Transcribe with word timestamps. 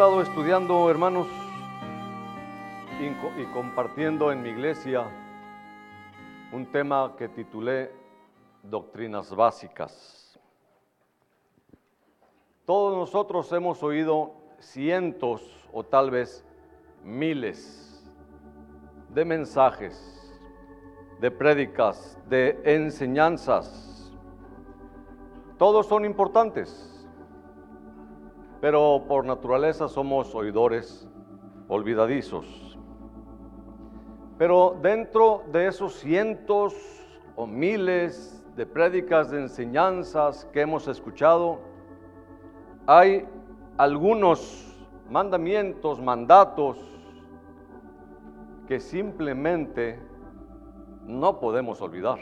He 0.00 0.02
estado 0.02 0.22
estudiando, 0.22 0.88
hermanos, 0.88 1.26
y, 2.98 3.44
compartiendo 3.52 4.32
en 4.32 4.40
mi 4.40 4.48
iglesia 4.48 5.04
un 6.52 6.64
tema 6.72 7.14
que 7.18 7.28
titulé 7.28 7.92
Doctrinas 8.62 9.36
Básicas. 9.36 10.40
Todos 12.64 12.96
nosotros 12.96 13.52
hemos 13.52 13.82
oído 13.82 14.32
cientos 14.58 15.68
o 15.70 15.84
tal 15.84 16.10
vez 16.10 16.46
miles 17.04 18.02
de 19.10 19.22
mensajes, 19.26 20.34
de 21.20 21.30
prédicas, 21.30 22.18
de 22.26 22.58
enseñanzas. 22.64 24.10
Todos 25.58 25.84
son 25.84 26.06
importantes 26.06 26.89
pero 28.60 29.04
por 29.08 29.24
naturaleza 29.24 29.88
somos 29.88 30.34
oidores 30.34 31.08
olvidadizos. 31.68 32.78
Pero 34.36 34.76
dentro 34.82 35.42
de 35.52 35.66
esos 35.66 35.94
cientos 35.94 36.74
o 37.36 37.46
miles 37.46 38.44
de 38.56 38.66
prédicas, 38.66 39.30
de 39.30 39.40
enseñanzas 39.40 40.44
que 40.52 40.60
hemos 40.60 40.88
escuchado, 40.88 41.60
hay 42.86 43.26
algunos 43.78 44.76
mandamientos, 45.08 46.00
mandatos, 46.00 46.78
que 48.66 48.78
simplemente 48.78 49.98
no 51.06 51.40
podemos 51.40 51.80
olvidar. 51.80 52.18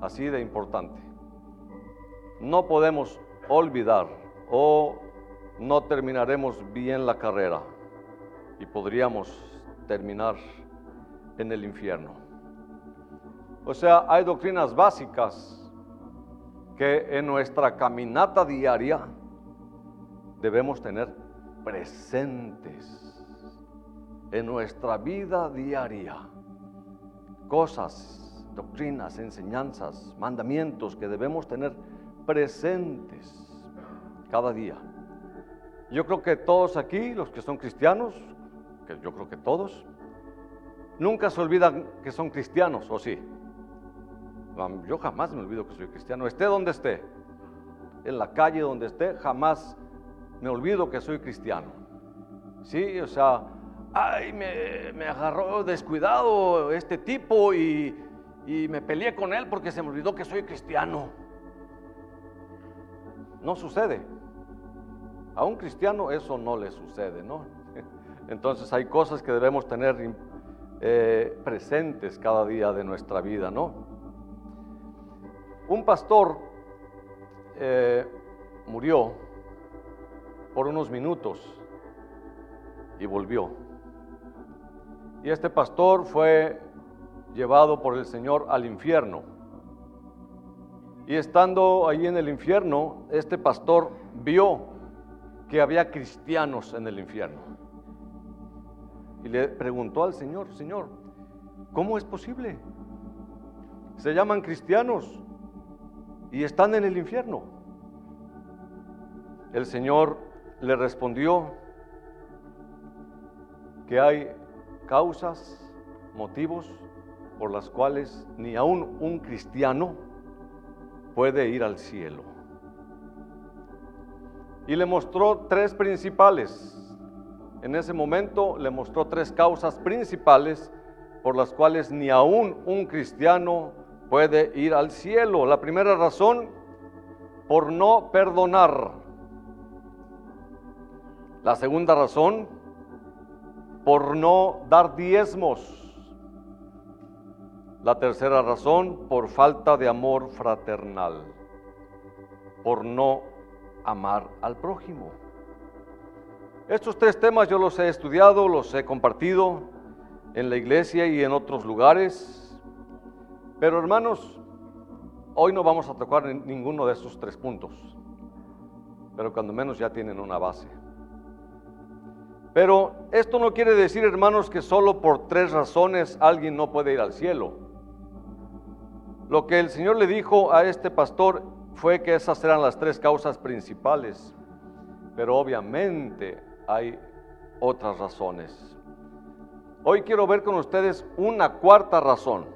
Así 0.00 0.24
de 0.24 0.40
importante. 0.40 1.00
No 2.40 2.66
podemos 2.66 3.20
olvidar 3.48 4.06
o 4.50 4.96
no 5.58 5.82
terminaremos 5.84 6.58
bien 6.72 7.04
la 7.06 7.18
carrera 7.18 7.62
y 8.60 8.66
podríamos 8.66 9.28
terminar 9.86 10.36
en 11.38 11.52
el 11.52 11.64
infierno. 11.64 12.12
O 13.64 13.74
sea, 13.74 14.04
hay 14.08 14.24
doctrinas 14.24 14.74
básicas 14.74 15.54
que 16.76 17.18
en 17.18 17.26
nuestra 17.26 17.76
caminata 17.76 18.44
diaria 18.44 19.00
debemos 20.40 20.80
tener 20.80 21.14
presentes 21.64 23.26
en 24.30 24.46
nuestra 24.46 24.96
vida 24.96 25.50
diaria. 25.50 26.16
Cosas, 27.48 28.44
doctrinas, 28.54 29.18
enseñanzas, 29.18 30.14
mandamientos 30.18 30.96
que 30.96 31.08
debemos 31.08 31.48
tener 31.48 31.74
presentes 32.26 33.34
cada 34.30 34.52
día. 34.52 34.76
Yo 35.90 36.04
creo 36.04 36.22
que 36.22 36.36
todos 36.36 36.76
aquí, 36.76 37.14
los 37.14 37.30
que 37.30 37.40
son 37.40 37.56
cristianos, 37.56 38.14
que 38.86 38.98
yo 39.00 39.12
creo 39.12 39.28
que 39.28 39.36
todos, 39.38 39.86
nunca 40.98 41.30
se 41.30 41.40
olvidan 41.40 41.86
que 42.02 42.12
son 42.12 42.28
cristianos, 42.28 42.90
¿o 42.90 42.98
sí? 42.98 43.18
Yo 44.86 44.98
jamás 44.98 45.32
me 45.32 45.40
olvido 45.40 45.66
que 45.66 45.74
soy 45.74 45.86
cristiano, 45.86 46.26
esté 46.26 46.44
donde 46.44 46.72
esté, 46.72 47.02
en 48.04 48.18
la 48.18 48.32
calle 48.32 48.60
donde 48.60 48.86
esté, 48.86 49.14
jamás 49.14 49.76
me 50.40 50.50
olvido 50.50 50.90
que 50.90 51.00
soy 51.00 51.20
cristiano. 51.20 51.72
Sí, 52.64 53.00
o 53.00 53.06
sea, 53.06 53.44
ay, 53.94 54.32
me, 54.32 55.06
agarró 55.06 55.64
descuidado 55.64 56.72
este 56.72 56.98
tipo 56.98 57.54
y, 57.54 57.96
y 58.46 58.68
me 58.68 58.82
peleé 58.82 59.14
con 59.14 59.32
él 59.32 59.46
porque 59.48 59.70
se 59.70 59.82
me 59.82 59.88
olvidó 59.88 60.14
que 60.14 60.24
soy 60.24 60.42
cristiano. 60.42 61.08
No 63.40 63.56
sucede. 63.56 64.17
A 65.38 65.44
un 65.44 65.54
cristiano 65.54 66.10
eso 66.10 66.36
no 66.36 66.56
le 66.56 66.72
sucede, 66.72 67.22
¿no? 67.22 67.44
Entonces 68.28 68.72
hay 68.72 68.86
cosas 68.86 69.22
que 69.22 69.30
debemos 69.30 69.68
tener 69.68 70.12
eh, 70.80 71.38
presentes 71.44 72.18
cada 72.18 72.44
día 72.44 72.72
de 72.72 72.82
nuestra 72.82 73.20
vida, 73.20 73.48
¿no? 73.48 73.72
Un 75.68 75.84
pastor 75.84 76.38
eh, 77.54 78.04
murió 78.66 79.12
por 80.54 80.66
unos 80.66 80.90
minutos 80.90 81.38
y 82.98 83.06
volvió. 83.06 83.50
Y 85.22 85.30
este 85.30 85.50
pastor 85.50 86.04
fue 86.04 86.60
llevado 87.34 87.80
por 87.80 87.96
el 87.96 88.06
Señor 88.06 88.46
al 88.48 88.66
infierno. 88.66 89.22
Y 91.06 91.14
estando 91.14 91.86
ahí 91.86 92.08
en 92.08 92.16
el 92.16 92.28
infierno, 92.28 93.04
este 93.12 93.38
pastor 93.38 93.92
vio 94.24 94.76
que 95.48 95.60
había 95.60 95.90
cristianos 95.90 96.74
en 96.74 96.86
el 96.86 96.98
infierno. 96.98 97.40
Y 99.24 99.28
le 99.28 99.48
preguntó 99.48 100.04
al 100.04 100.12
Señor, 100.12 100.52
Señor, 100.52 100.88
¿cómo 101.72 101.96
es 101.96 102.04
posible? 102.04 102.58
Se 103.96 104.14
llaman 104.14 104.42
cristianos 104.42 105.20
y 106.30 106.44
están 106.44 106.74
en 106.74 106.84
el 106.84 106.96
infierno. 106.96 107.42
El 109.52 109.64
Señor 109.64 110.18
le 110.60 110.76
respondió 110.76 111.54
que 113.86 113.98
hay 113.98 114.28
causas, 114.86 115.64
motivos 116.14 116.70
por 117.38 117.50
las 117.50 117.70
cuales 117.70 118.26
ni 118.36 118.56
aún 118.56 118.98
un 119.00 119.20
cristiano 119.20 119.94
puede 121.14 121.48
ir 121.48 121.62
al 121.62 121.78
cielo 121.78 122.37
y 124.68 124.76
le 124.76 124.84
mostró 124.84 125.46
tres 125.48 125.74
principales. 125.74 126.76
En 127.62 127.74
ese 127.74 127.94
momento 127.94 128.58
le 128.58 128.68
mostró 128.68 129.06
tres 129.06 129.32
causas 129.32 129.76
principales 129.76 130.70
por 131.22 131.34
las 131.34 131.54
cuales 131.54 131.90
ni 131.90 132.10
aún 132.10 132.54
un 132.66 132.84
cristiano 132.84 133.72
puede 134.10 134.52
ir 134.54 134.74
al 134.74 134.90
cielo. 134.90 135.46
La 135.46 135.58
primera 135.58 135.96
razón, 135.96 136.50
por 137.48 137.72
no 137.72 138.10
perdonar. 138.12 138.92
La 141.42 141.56
segunda 141.56 141.94
razón, 141.94 142.46
por 143.86 144.14
no 144.14 144.66
dar 144.68 144.96
diezmos. 144.96 145.96
La 147.82 147.98
tercera 147.98 148.42
razón, 148.42 149.08
por 149.08 149.28
falta 149.28 149.78
de 149.78 149.88
amor 149.88 150.28
fraternal, 150.28 151.22
por 152.62 152.84
no 152.84 153.37
amar 153.90 154.28
al 154.42 154.56
prójimo. 154.56 155.10
Estos 156.68 156.98
tres 156.98 157.18
temas 157.18 157.48
yo 157.48 157.58
los 157.58 157.78
he 157.78 157.88
estudiado, 157.88 158.46
los 158.46 158.74
he 158.74 158.84
compartido 158.84 159.62
en 160.34 160.50
la 160.50 160.56
iglesia 160.56 161.06
y 161.06 161.24
en 161.24 161.32
otros 161.32 161.64
lugares. 161.64 162.60
Pero 163.58 163.78
hermanos, 163.78 164.38
hoy 165.34 165.52
no 165.52 165.62
vamos 165.62 165.88
a 165.88 165.94
tocar 165.94 166.26
ninguno 166.26 166.84
de 166.84 166.92
estos 166.92 167.18
tres 167.18 167.36
puntos. 167.36 167.72
Pero 169.16 169.32
cuando 169.32 169.52
menos 169.52 169.78
ya 169.78 169.90
tienen 169.90 170.20
una 170.20 170.38
base. 170.38 170.68
Pero 172.52 172.92
esto 173.12 173.38
no 173.38 173.54
quiere 173.54 173.74
decir, 173.74 174.04
hermanos, 174.04 174.50
que 174.50 174.60
solo 174.60 175.00
por 175.00 175.28
tres 175.28 175.52
razones 175.52 176.18
alguien 176.20 176.56
no 176.56 176.70
puede 176.70 176.92
ir 176.92 177.00
al 177.00 177.12
cielo. 177.12 177.54
Lo 179.28 179.46
que 179.46 179.60
el 179.60 179.70
Señor 179.70 179.96
le 179.96 180.06
dijo 180.06 180.52
a 180.52 180.64
este 180.64 180.90
pastor 180.90 181.42
fue 181.78 182.02
que 182.02 182.16
esas 182.16 182.42
eran 182.42 182.60
las 182.60 182.76
tres 182.76 182.98
causas 182.98 183.38
principales, 183.38 184.34
pero 185.14 185.36
obviamente 185.36 186.42
hay 186.66 186.98
otras 187.60 187.96
razones. 187.98 188.76
Hoy 189.84 190.02
quiero 190.02 190.26
ver 190.26 190.42
con 190.42 190.56
ustedes 190.56 191.06
una 191.16 191.54
cuarta 191.54 192.00
razón 192.00 192.46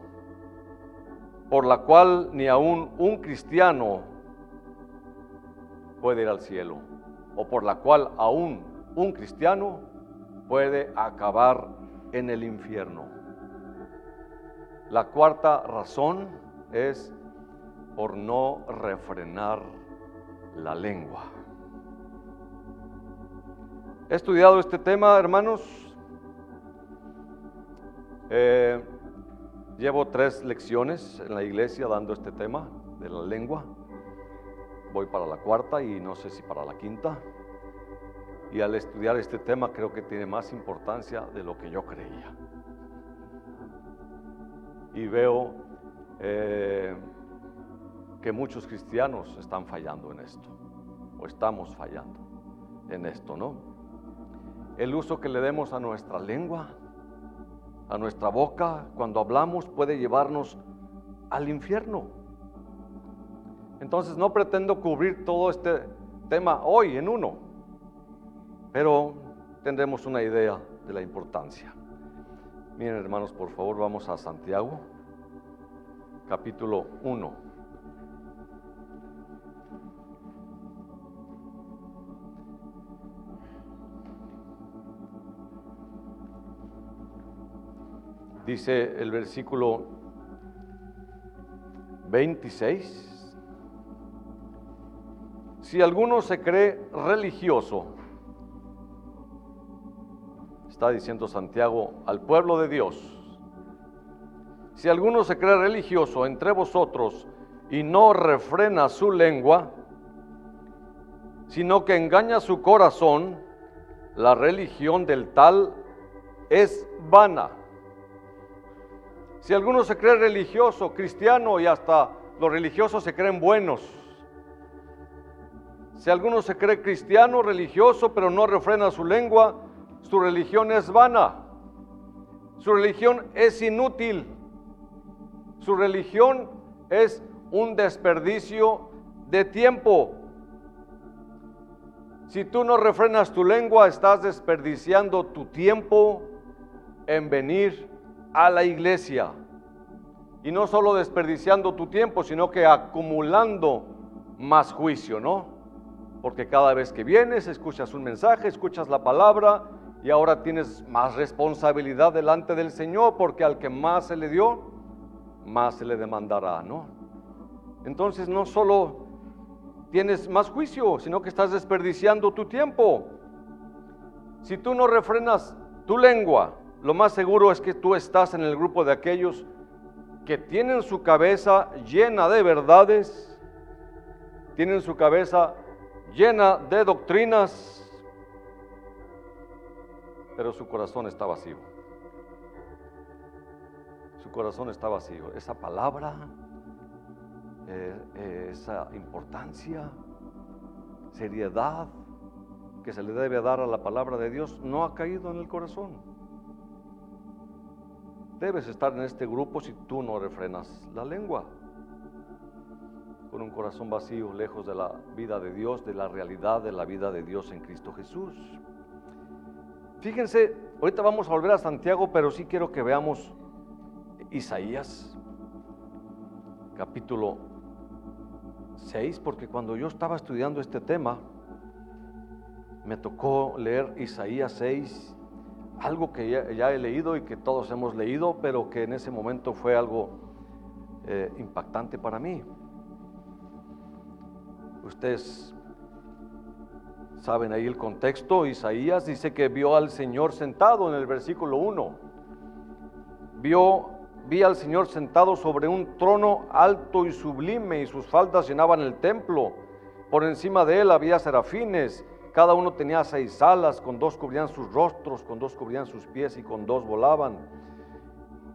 por 1.48 1.64
la 1.64 1.78
cual 1.78 2.30
ni 2.32 2.48
aún 2.48 2.90
un 2.98 3.19
cristiano 3.19 4.00
puede 6.00 6.22
ir 6.22 6.28
al 6.28 6.40
cielo, 6.40 6.78
o 7.36 7.46
por 7.46 7.62
la 7.62 7.76
cual 7.76 8.10
aún 8.16 8.64
un 8.96 9.12
cristiano 9.12 9.82
puede 10.48 10.92
acabar 10.96 11.69
en 12.10 12.28
el 12.28 12.42
infierno. 12.42 13.04
La 14.90 15.04
cuarta 15.04 15.62
razón 15.62 16.28
es 16.72 17.12
por 17.96 18.16
no 18.16 18.64
refrenar 18.68 19.62
la 20.56 20.74
lengua. 20.74 21.24
He 24.08 24.14
estudiado 24.14 24.60
este 24.60 24.78
tema, 24.78 25.18
hermanos. 25.18 25.62
Eh, 28.30 28.82
llevo 29.78 30.08
tres 30.08 30.42
lecciones 30.44 31.20
en 31.20 31.34
la 31.34 31.42
iglesia 31.42 31.86
dando 31.86 32.12
este 32.12 32.32
tema 32.32 32.68
de 33.00 33.08
la 33.08 33.22
lengua. 33.22 33.64
Voy 34.92 35.06
para 35.06 35.26
la 35.26 35.38
cuarta 35.38 35.82
y 35.82 36.00
no 36.00 36.14
sé 36.14 36.30
si 36.30 36.42
para 36.42 36.64
la 36.64 36.76
quinta. 36.76 37.18
Y 38.52 38.60
al 38.60 38.74
estudiar 38.74 39.16
este 39.16 39.38
tema 39.38 39.72
creo 39.72 39.92
que 39.92 40.02
tiene 40.02 40.26
más 40.26 40.52
importancia 40.52 41.22
de 41.34 41.42
lo 41.42 41.56
que 41.56 41.70
yo 41.70 41.84
creía. 41.86 42.36
Y 44.94 45.06
veo 45.06 45.54
eh, 46.20 46.94
que 48.22 48.32
muchos 48.32 48.66
cristianos 48.66 49.36
están 49.38 49.66
fallando 49.66 50.12
en 50.12 50.20
esto, 50.20 50.48
o 51.19 51.26
estamos 51.26 51.74
fallando. 51.76 52.20
en 52.88 53.06
esto, 53.06 53.36
¿no? 53.36 53.54
El 54.76 54.94
uso 54.94 55.19
que 55.19 55.28
le 55.28 55.40
demos 55.40 55.72
a 55.72 55.80
nuestra 55.80 56.19
lengua, 56.19 56.70
a 57.88 57.96
nuestra 57.96 58.28
boca, 58.28 58.86
cuando 58.96 59.20
hablamos, 59.20 59.66
puede 59.66 59.98
llevarnos 59.98 60.58
al 61.30 61.48
infierno. 61.48 62.08
Entonces 63.80 64.16
no 64.16 64.32
pretendo 64.32 64.80
cubrir 64.80 65.24
todo 65.24 65.48
este 65.48 65.84
tema 66.28 66.60
hoy 66.64 66.96
en 66.96 67.08
uno, 67.08 67.38
pero 68.72 69.14
tendremos 69.62 70.04
una 70.04 70.22
idea 70.22 70.58
de 70.86 70.92
la 70.92 71.00
importancia. 71.00 71.74
Miren 72.76 72.96
hermanos, 72.96 73.32
por 73.32 73.50
favor, 73.50 73.78
vamos 73.78 74.08
a 74.08 74.16
Santiago, 74.19 74.80
capítulo 76.28 76.86
1. 77.02 77.51
Dice 88.46 89.00
el 89.00 89.10
versículo 89.10 89.84
26. 92.08 93.36
Si 95.60 95.80
alguno 95.80 96.20
se 96.22 96.40
cree 96.40 96.88
religioso, 96.92 97.94
está 100.68 100.90
diciendo 100.90 101.28
Santiago 101.28 102.02
al 102.04 102.20
pueblo 102.20 102.58
de 102.58 102.68
Dios, 102.68 103.18
si 104.74 104.88
alguno 104.88 105.22
se 105.22 105.38
cree 105.38 105.56
religioso 105.56 106.26
entre 106.26 106.50
vosotros 106.50 107.28
y 107.70 107.84
no 107.84 108.12
refrena 108.12 108.88
su 108.88 109.12
lengua, 109.12 109.70
sino 111.46 111.84
que 111.84 111.94
engaña 111.94 112.40
su 112.40 112.60
corazón, 112.60 113.38
la 114.16 114.34
religión 114.34 115.06
del 115.06 115.28
tal 115.28 115.72
es 116.50 116.86
vana. 117.08 117.61
Si 119.42 119.52
alguno 119.52 119.82
se 119.82 119.96
cree 119.96 120.14
religioso, 120.14 120.94
cristiano 120.94 121.58
y 121.58 121.66
hasta 121.66 122.10
los 122.38 122.48
religiosos 122.48 123.02
se 123.02 123.12
creen 123.12 123.40
buenos. 123.40 123.82
Si 125.96 126.10
alguno 126.10 126.42
se 126.42 126.56
cree 126.56 126.80
cristiano, 126.80 127.42
religioso, 127.42 128.14
pero 128.14 128.30
no 128.30 128.46
refrena 128.46 128.92
su 128.92 129.04
lengua, 129.04 129.56
su 130.02 130.20
religión 130.20 130.70
es 130.70 130.88
vana. 130.92 131.42
Su 132.58 132.72
religión 132.72 133.26
es 133.34 133.60
inútil. 133.62 134.26
Su 135.58 135.74
religión 135.74 136.48
es 136.88 137.20
un 137.50 137.74
desperdicio 137.74 138.90
de 139.28 139.44
tiempo. 139.44 140.14
Si 142.28 142.44
tú 142.44 142.62
no 142.62 142.76
refrenas 142.76 143.32
tu 143.32 143.44
lengua, 143.44 143.88
estás 143.88 144.22
desperdiciando 144.22 145.26
tu 145.26 145.46
tiempo 145.46 146.22
en 147.08 147.28
venir 147.28 147.91
a 148.32 148.50
la 148.50 148.64
iglesia. 148.64 149.32
Y 150.43 150.50
no 150.50 150.67
solo 150.67 150.94
desperdiciando 150.94 151.75
tu 151.75 151.87
tiempo, 151.87 152.25
sino 152.25 152.50
que 152.50 152.67
acumulando 152.67 153.84
más 154.38 154.73
juicio, 154.73 155.20
¿no? 155.20 155.46
Porque 156.20 156.49
cada 156.49 156.75
vez 156.75 156.93
que 156.93 157.05
vienes, 157.05 157.46
escuchas 157.46 157.94
un 157.94 158.02
mensaje, 158.02 158.49
escuchas 158.49 158.88
la 158.88 159.02
palabra 159.02 159.64
y 160.02 160.11
ahora 160.11 160.43
tienes 160.43 160.87
más 160.88 161.14
responsabilidad 161.14 162.12
delante 162.12 162.55
del 162.55 162.70
Señor, 162.70 163.17
porque 163.17 163.44
al 163.44 163.58
que 163.58 163.69
más 163.69 164.08
se 164.08 164.17
le 164.17 164.29
dio, 164.29 164.73
más 165.46 165.76
se 165.76 165.84
le 165.84 165.96
demandará, 165.96 166.62
¿no? 166.62 166.87
Entonces 167.84 168.29
no 168.29 168.44
solo 168.46 169.06
tienes 169.90 170.29
más 170.29 170.50
juicio, 170.50 170.99
sino 170.99 171.23
que 171.23 171.29
estás 171.29 171.52
desperdiciando 171.52 172.32
tu 172.32 172.46
tiempo. 172.46 173.06
Si 174.43 174.58
tú 174.58 174.75
no 174.75 174.87
refrenas 174.87 175.56
tu 175.87 175.99
lengua, 175.99 176.55
lo 176.82 176.94
más 176.94 177.12
seguro 177.12 177.52
es 177.52 177.61
que 177.61 177.75
tú 177.75 177.94
estás 177.94 178.34
en 178.34 178.43
el 178.43 178.56
grupo 178.56 178.84
de 178.84 178.93
aquellos 178.93 179.46
que 180.26 180.37
tienen 180.37 180.82
su 180.82 181.02
cabeza 181.02 181.70
llena 181.84 182.29
de 182.29 182.43
verdades, 182.43 183.38
tienen 184.56 184.82
su 184.82 184.96
cabeza 184.96 185.55
llena 186.12 186.56
de 186.56 186.84
doctrinas, 186.84 187.88
pero 190.37 190.52
su 190.52 190.67
corazón 190.67 191.06
está 191.06 191.25
vacío. 191.25 191.56
Su 194.23 194.31
corazón 194.32 194.69
está 194.70 194.88
vacío. 194.88 195.32
Esa 195.34 195.55
palabra, 195.55 196.17
eh, 197.69 197.96
eh, 198.17 198.49
esa 198.50 198.88
importancia, 198.93 199.88
seriedad 201.12 201.87
que 202.82 202.93
se 202.93 203.02
le 203.05 203.12
debe 203.12 203.40
dar 203.40 203.61
a 203.61 203.67
la 203.67 203.82
palabra 203.82 204.17
de 204.17 204.31
Dios 204.31 204.58
no 204.61 204.84
ha 204.84 204.94
caído 204.94 205.31
en 205.31 205.38
el 205.38 205.46
corazón. 205.46 206.11
Debes 208.42 208.66
estar 208.66 208.92
en 208.92 209.02
este 209.02 209.24
grupo 209.24 209.60
si 209.60 209.72
tú 209.86 210.02
no 210.02 210.18
refrenas 210.18 210.68
la 210.96 211.04
lengua. 211.04 211.44
Con 213.30 213.40
un 213.40 213.50
corazón 213.50 213.88
vacío, 213.88 214.32
lejos 214.32 214.66
de 214.66 214.74
la 214.74 214.90
vida 215.14 215.38
de 215.38 215.52
Dios, 215.52 215.84
de 215.84 215.94
la 215.94 216.08
realidad 216.08 216.60
de 216.60 216.72
la 216.72 216.84
vida 216.84 217.12
de 217.12 217.22
Dios 217.22 217.52
en 217.52 217.60
Cristo 217.60 217.92
Jesús. 217.92 218.34
Fíjense, 220.00 220.56
ahorita 220.80 221.02
vamos 221.02 221.28
a 221.28 221.30
volver 221.30 221.52
a 221.52 221.58
Santiago, 221.58 222.10
pero 222.10 222.32
sí 222.32 222.46
quiero 222.46 222.72
que 222.72 222.82
veamos 222.82 223.32
Isaías, 224.32 225.16
capítulo 226.76 227.38
6, 228.74 229.20
porque 229.20 229.46
cuando 229.46 229.76
yo 229.76 229.86
estaba 229.86 230.16
estudiando 230.16 230.60
este 230.60 230.80
tema, 230.80 231.20
me 232.84 232.96
tocó 232.96 233.54
leer 233.56 233.94
Isaías 233.98 234.50
6 234.55 235.14
algo 235.82 236.12
que 236.12 236.31
ya, 236.31 236.72
he 236.72 236.79
leído 236.79 237.17
y 237.17 237.22
que 237.22 237.36
todos 237.36 237.70
hemos 237.70 237.94
leído, 237.96 238.39
pero 238.41 238.70
que 238.70 238.84
en 238.84 238.93
ese 238.93 239.10
momento 239.10 239.53
fue 239.53 239.77
algo 239.77 240.10
eh, 241.06 241.32
impactante 241.39 241.98
para 241.98 242.20
mí. 242.20 242.43
Ustedes 244.84 245.55
saben 247.20 247.53
ahí 247.53 247.67
el 247.67 247.77
contexto, 247.77 248.46
Isaías 248.46 249.06
dice 249.06 249.32
que 249.32 249.48
vio 249.48 249.77
al 249.77 249.91
Señor 249.91 250.32
sentado 250.32 250.89
en 250.89 250.94
el 250.94 251.06
versículo 251.06 251.56
1. 251.56 251.94
Vio, 253.41 253.86
vi 254.29 254.44
al 254.44 254.55
Señor 254.55 254.86
sentado 254.86 255.34
sobre 255.34 255.67
un 255.67 255.96
trono 255.98 256.46
alto 256.51 257.06
y 257.06 257.12
sublime 257.12 257.82
y 257.82 257.86
sus 257.86 258.06
faldas 258.06 258.48
llenaban 258.48 258.81
el 258.81 258.94
templo. 259.01 259.53
Por 260.10 260.22
encima 260.24 260.65
de 260.65 260.81
él 260.81 260.91
había 260.93 261.19
serafines 261.19 262.05
cada 262.32 262.55
uno 262.55 262.72
tenía 262.72 263.05
seis 263.05 263.41
alas, 263.43 263.81
con 263.81 263.98
dos 263.98 264.17
cubrían 264.17 264.48
sus 264.48 264.72
rostros, 264.72 265.22
con 265.22 265.39
dos 265.39 265.55
cubrían 265.55 265.86
sus 265.86 266.06
pies 266.06 266.39
y 266.39 266.43
con 266.43 266.65
dos 266.65 266.86
volaban. 266.86 267.36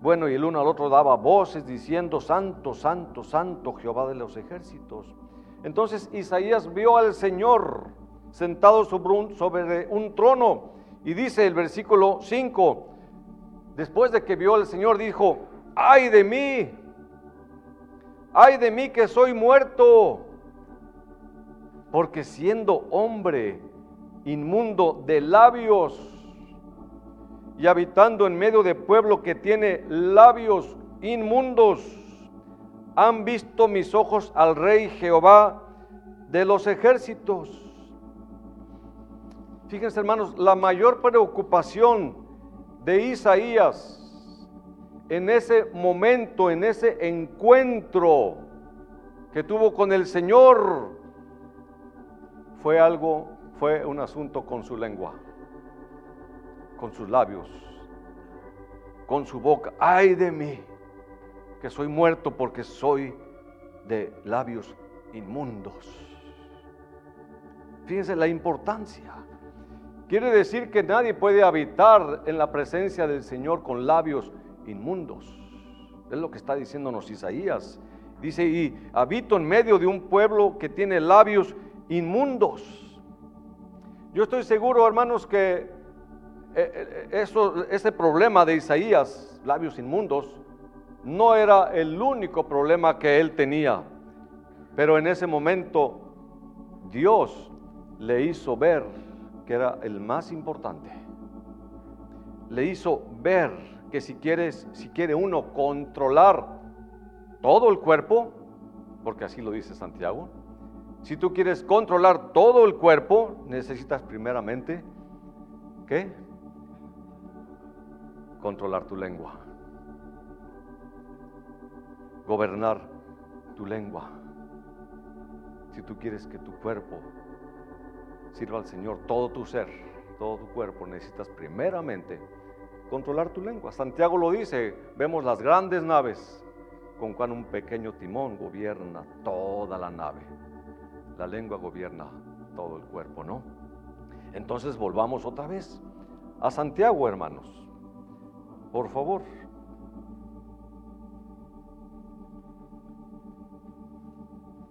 Bueno, 0.01 0.27
y 0.27 0.33
el 0.33 0.43
uno 0.43 0.59
al 0.59 0.67
otro 0.67 0.89
daba 0.89 1.15
voces 1.15 1.65
diciendo, 1.65 2.19
Santo, 2.19 2.73
Santo, 2.73 3.23
Santo, 3.23 3.73
Jehová 3.73 4.07
de 4.07 4.15
los 4.15 4.35
ejércitos. 4.35 5.15
Entonces 5.63 6.09
Isaías 6.11 6.73
vio 6.73 6.97
al 6.97 7.13
Señor 7.13 7.87
sentado 8.31 8.85
sobre 8.85 9.13
un, 9.13 9.35
sobre 9.35 9.87
un 9.87 10.15
trono 10.15 10.71
y 11.03 11.13
dice 11.13 11.45
el 11.45 11.53
versículo 11.53 12.19
5, 12.21 12.85
después 13.75 14.11
de 14.11 14.23
que 14.23 14.35
vio 14.35 14.55
al 14.55 14.65
Señor, 14.65 14.97
dijo, 14.97 15.39
ay 15.75 16.09
de 16.09 16.23
mí, 16.23 16.71
ay 18.33 18.57
de 18.57 18.71
mí 18.71 18.89
que 18.89 19.07
soy 19.07 19.33
muerto, 19.33 20.21
porque 21.91 22.23
siendo 22.23 22.87
hombre 22.91 23.61
inmundo 24.27 25.03
de 25.05 25.21
labios 25.21 25.97
y 27.57 27.65
habitando 27.65 28.27
en 28.27 28.37
medio 28.37 28.61
de 28.61 28.75
pueblo 28.75 29.23
que 29.23 29.33
tiene 29.33 29.85
labios 29.87 30.75
inmundos, 31.01 31.81
han 32.95 33.23
visto 33.25 33.67
mis 33.67 33.95
ojos 33.95 34.31
al 34.35 34.55
rey 34.55 34.89
Jehová 34.89 35.63
de 36.29 36.43
los 36.43 36.67
ejércitos. 36.67 37.63
Fíjense 39.69 39.99
hermanos, 39.99 40.37
la 40.37 40.55
mayor 40.55 41.01
preocupación 41.01 42.17
de 42.83 43.05
Isaías 43.05 44.03
en 45.09 45.29
ese 45.29 45.65
momento, 45.73 46.51
en 46.51 46.65
ese 46.65 46.97
encuentro 47.07 48.37
que 49.31 49.43
tuvo 49.43 49.73
con 49.73 49.93
el 49.93 50.05
Señor, 50.05 50.97
fue 52.61 52.79
algo, 52.79 53.36
fue 53.59 53.85
un 53.85 53.99
asunto 53.99 54.45
con 54.45 54.63
su 54.63 54.77
lengua, 54.77 55.13
con 56.77 56.93
sus 56.93 57.09
labios, 57.09 57.49
con 59.05 59.25
su 59.25 59.39
boca. 59.39 59.73
Ay 59.79 60.15
de 60.15 60.31
mí, 60.31 60.59
que 61.61 61.69
soy 61.69 61.87
muerto 61.87 62.35
porque 62.35 62.63
soy 62.63 63.13
de 63.87 64.13
labios 64.25 64.75
inmundos. 65.13 66.07
Fíjense 67.85 68.15
la 68.15 68.27
importancia. 68.27 69.13
Quiere 70.07 70.31
decir 70.31 70.69
que 70.69 70.83
nadie 70.83 71.13
puede 71.13 71.43
habitar 71.43 72.23
en 72.25 72.37
la 72.37 72.51
presencia 72.51 73.07
del 73.07 73.23
Señor 73.23 73.63
con 73.63 73.87
labios 73.87 74.31
inmundos. 74.65 75.37
Es 76.11 76.17
lo 76.17 76.29
que 76.31 76.37
está 76.37 76.55
diciéndonos 76.55 77.09
Isaías. 77.09 77.79
Dice, 78.21 78.45
y 78.45 78.89
habito 78.93 79.35
en 79.37 79.45
medio 79.45 79.79
de 79.79 79.87
un 79.87 80.01
pueblo 80.03 80.57
que 80.57 80.69
tiene 80.69 80.99
labios 80.99 81.55
inmundos. 81.89 82.86
Yo 84.17 84.23
estoy 84.23 84.41
seguro, 84.41 84.87
hermanos, 84.87 85.27
que 85.27 85.69
eh, 86.55 87.07
eh, 87.11 87.67
ese 87.69 87.91
problema 87.91 88.45
de 88.45 88.55
Isaías, 88.55 89.39
labios 89.45 89.77
inmundos, 89.77 90.41
no 91.03 91.35
era 91.35 91.65
el 91.71 92.01
único 92.01 92.47
problema 92.47 92.97
que 92.97 93.19
él 93.19 93.35
tenía. 93.35 93.83
Pero 94.75 94.97
en 94.97 95.05
ese 95.05 95.27
momento 95.27 95.99
Dios 96.89 97.51
le 97.99 98.23
hizo 98.23 98.57
ver 98.57 98.85
que 99.45 99.53
era 99.53 99.77
el 99.83 99.99
más 99.99 100.31
importante. 100.31 100.89
Le 102.49 102.65
hizo 102.65 103.03
ver 103.21 103.51
que 103.91 104.01
si 104.01 104.15
quiere 104.15 105.13
uno 105.13 105.53
controlar 105.53 106.59
todo 107.39 107.69
el 107.69 107.77
cuerpo, 107.77 108.31
porque 109.03 109.25
así 109.25 109.43
lo 109.43 109.51
dice 109.51 109.75
Santiago, 109.75 110.27
si 111.03 111.15
tú 111.15 111.33
quieres 111.33 111.63
controlar 111.63 112.33
todo 112.33 112.65
el 112.65 112.75
cuerpo, 112.75 113.45
necesitas 113.47 114.01
primeramente, 114.01 114.83
¿qué? 115.87 116.13
Controlar 118.41 118.85
tu 118.85 118.95
lengua. 118.95 119.39
Gobernar 122.27 122.81
tu 123.55 123.65
lengua. 123.65 124.11
Si 125.71 125.81
tú 125.81 125.97
quieres 125.97 126.27
que 126.27 126.39
tu 126.39 126.51
cuerpo 126.59 126.99
sirva 128.33 128.59
al 128.59 128.67
Señor, 128.67 128.99
todo 129.07 129.29
tu 129.29 129.45
ser, 129.45 129.67
todo 130.19 130.37
tu 130.37 130.47
cuerpo, 130.47 130.85
necesitas 130.85 131.29
primeramente 131.29 132.19
controlar 132.89 133.29
tu 133.29 133.41
lengua. 133.41 133.71
Santiago 133.71 134.17
lo 134.17 134.31
dice, 134.31 134.75
vemos 134.97 135.23
las 135.23 135.41
grandes 135.41 135.81
naves 135.83 136.43
con 136.99 137.13
cual 137.13 137.31
un 137.31 137.45
pequeño 137.45 137.93
timón 137.93 138.37
gobierna 138.37 139.05
toda 139.23 139.77
la 139.77 139.89
nave. 139.89 140.21
La 141.17 141.27
lengua 141.27 141.57
gobierna 141.57 142.07
todo 142.55 142.77
el 142.77 142.83
cuerpo, 142.83 143.23
¿no? 143.23 143.41
Entonces 144.33 144.77
volvamos 144.77 145.25
otra 145.25 145.47
vez 145.47 145.81
a 146.39 146.51
Santiago, 146.51 147.07
hermanos. 147.07 147.45
Por 148.71 148.89
favor. 148.89 149.23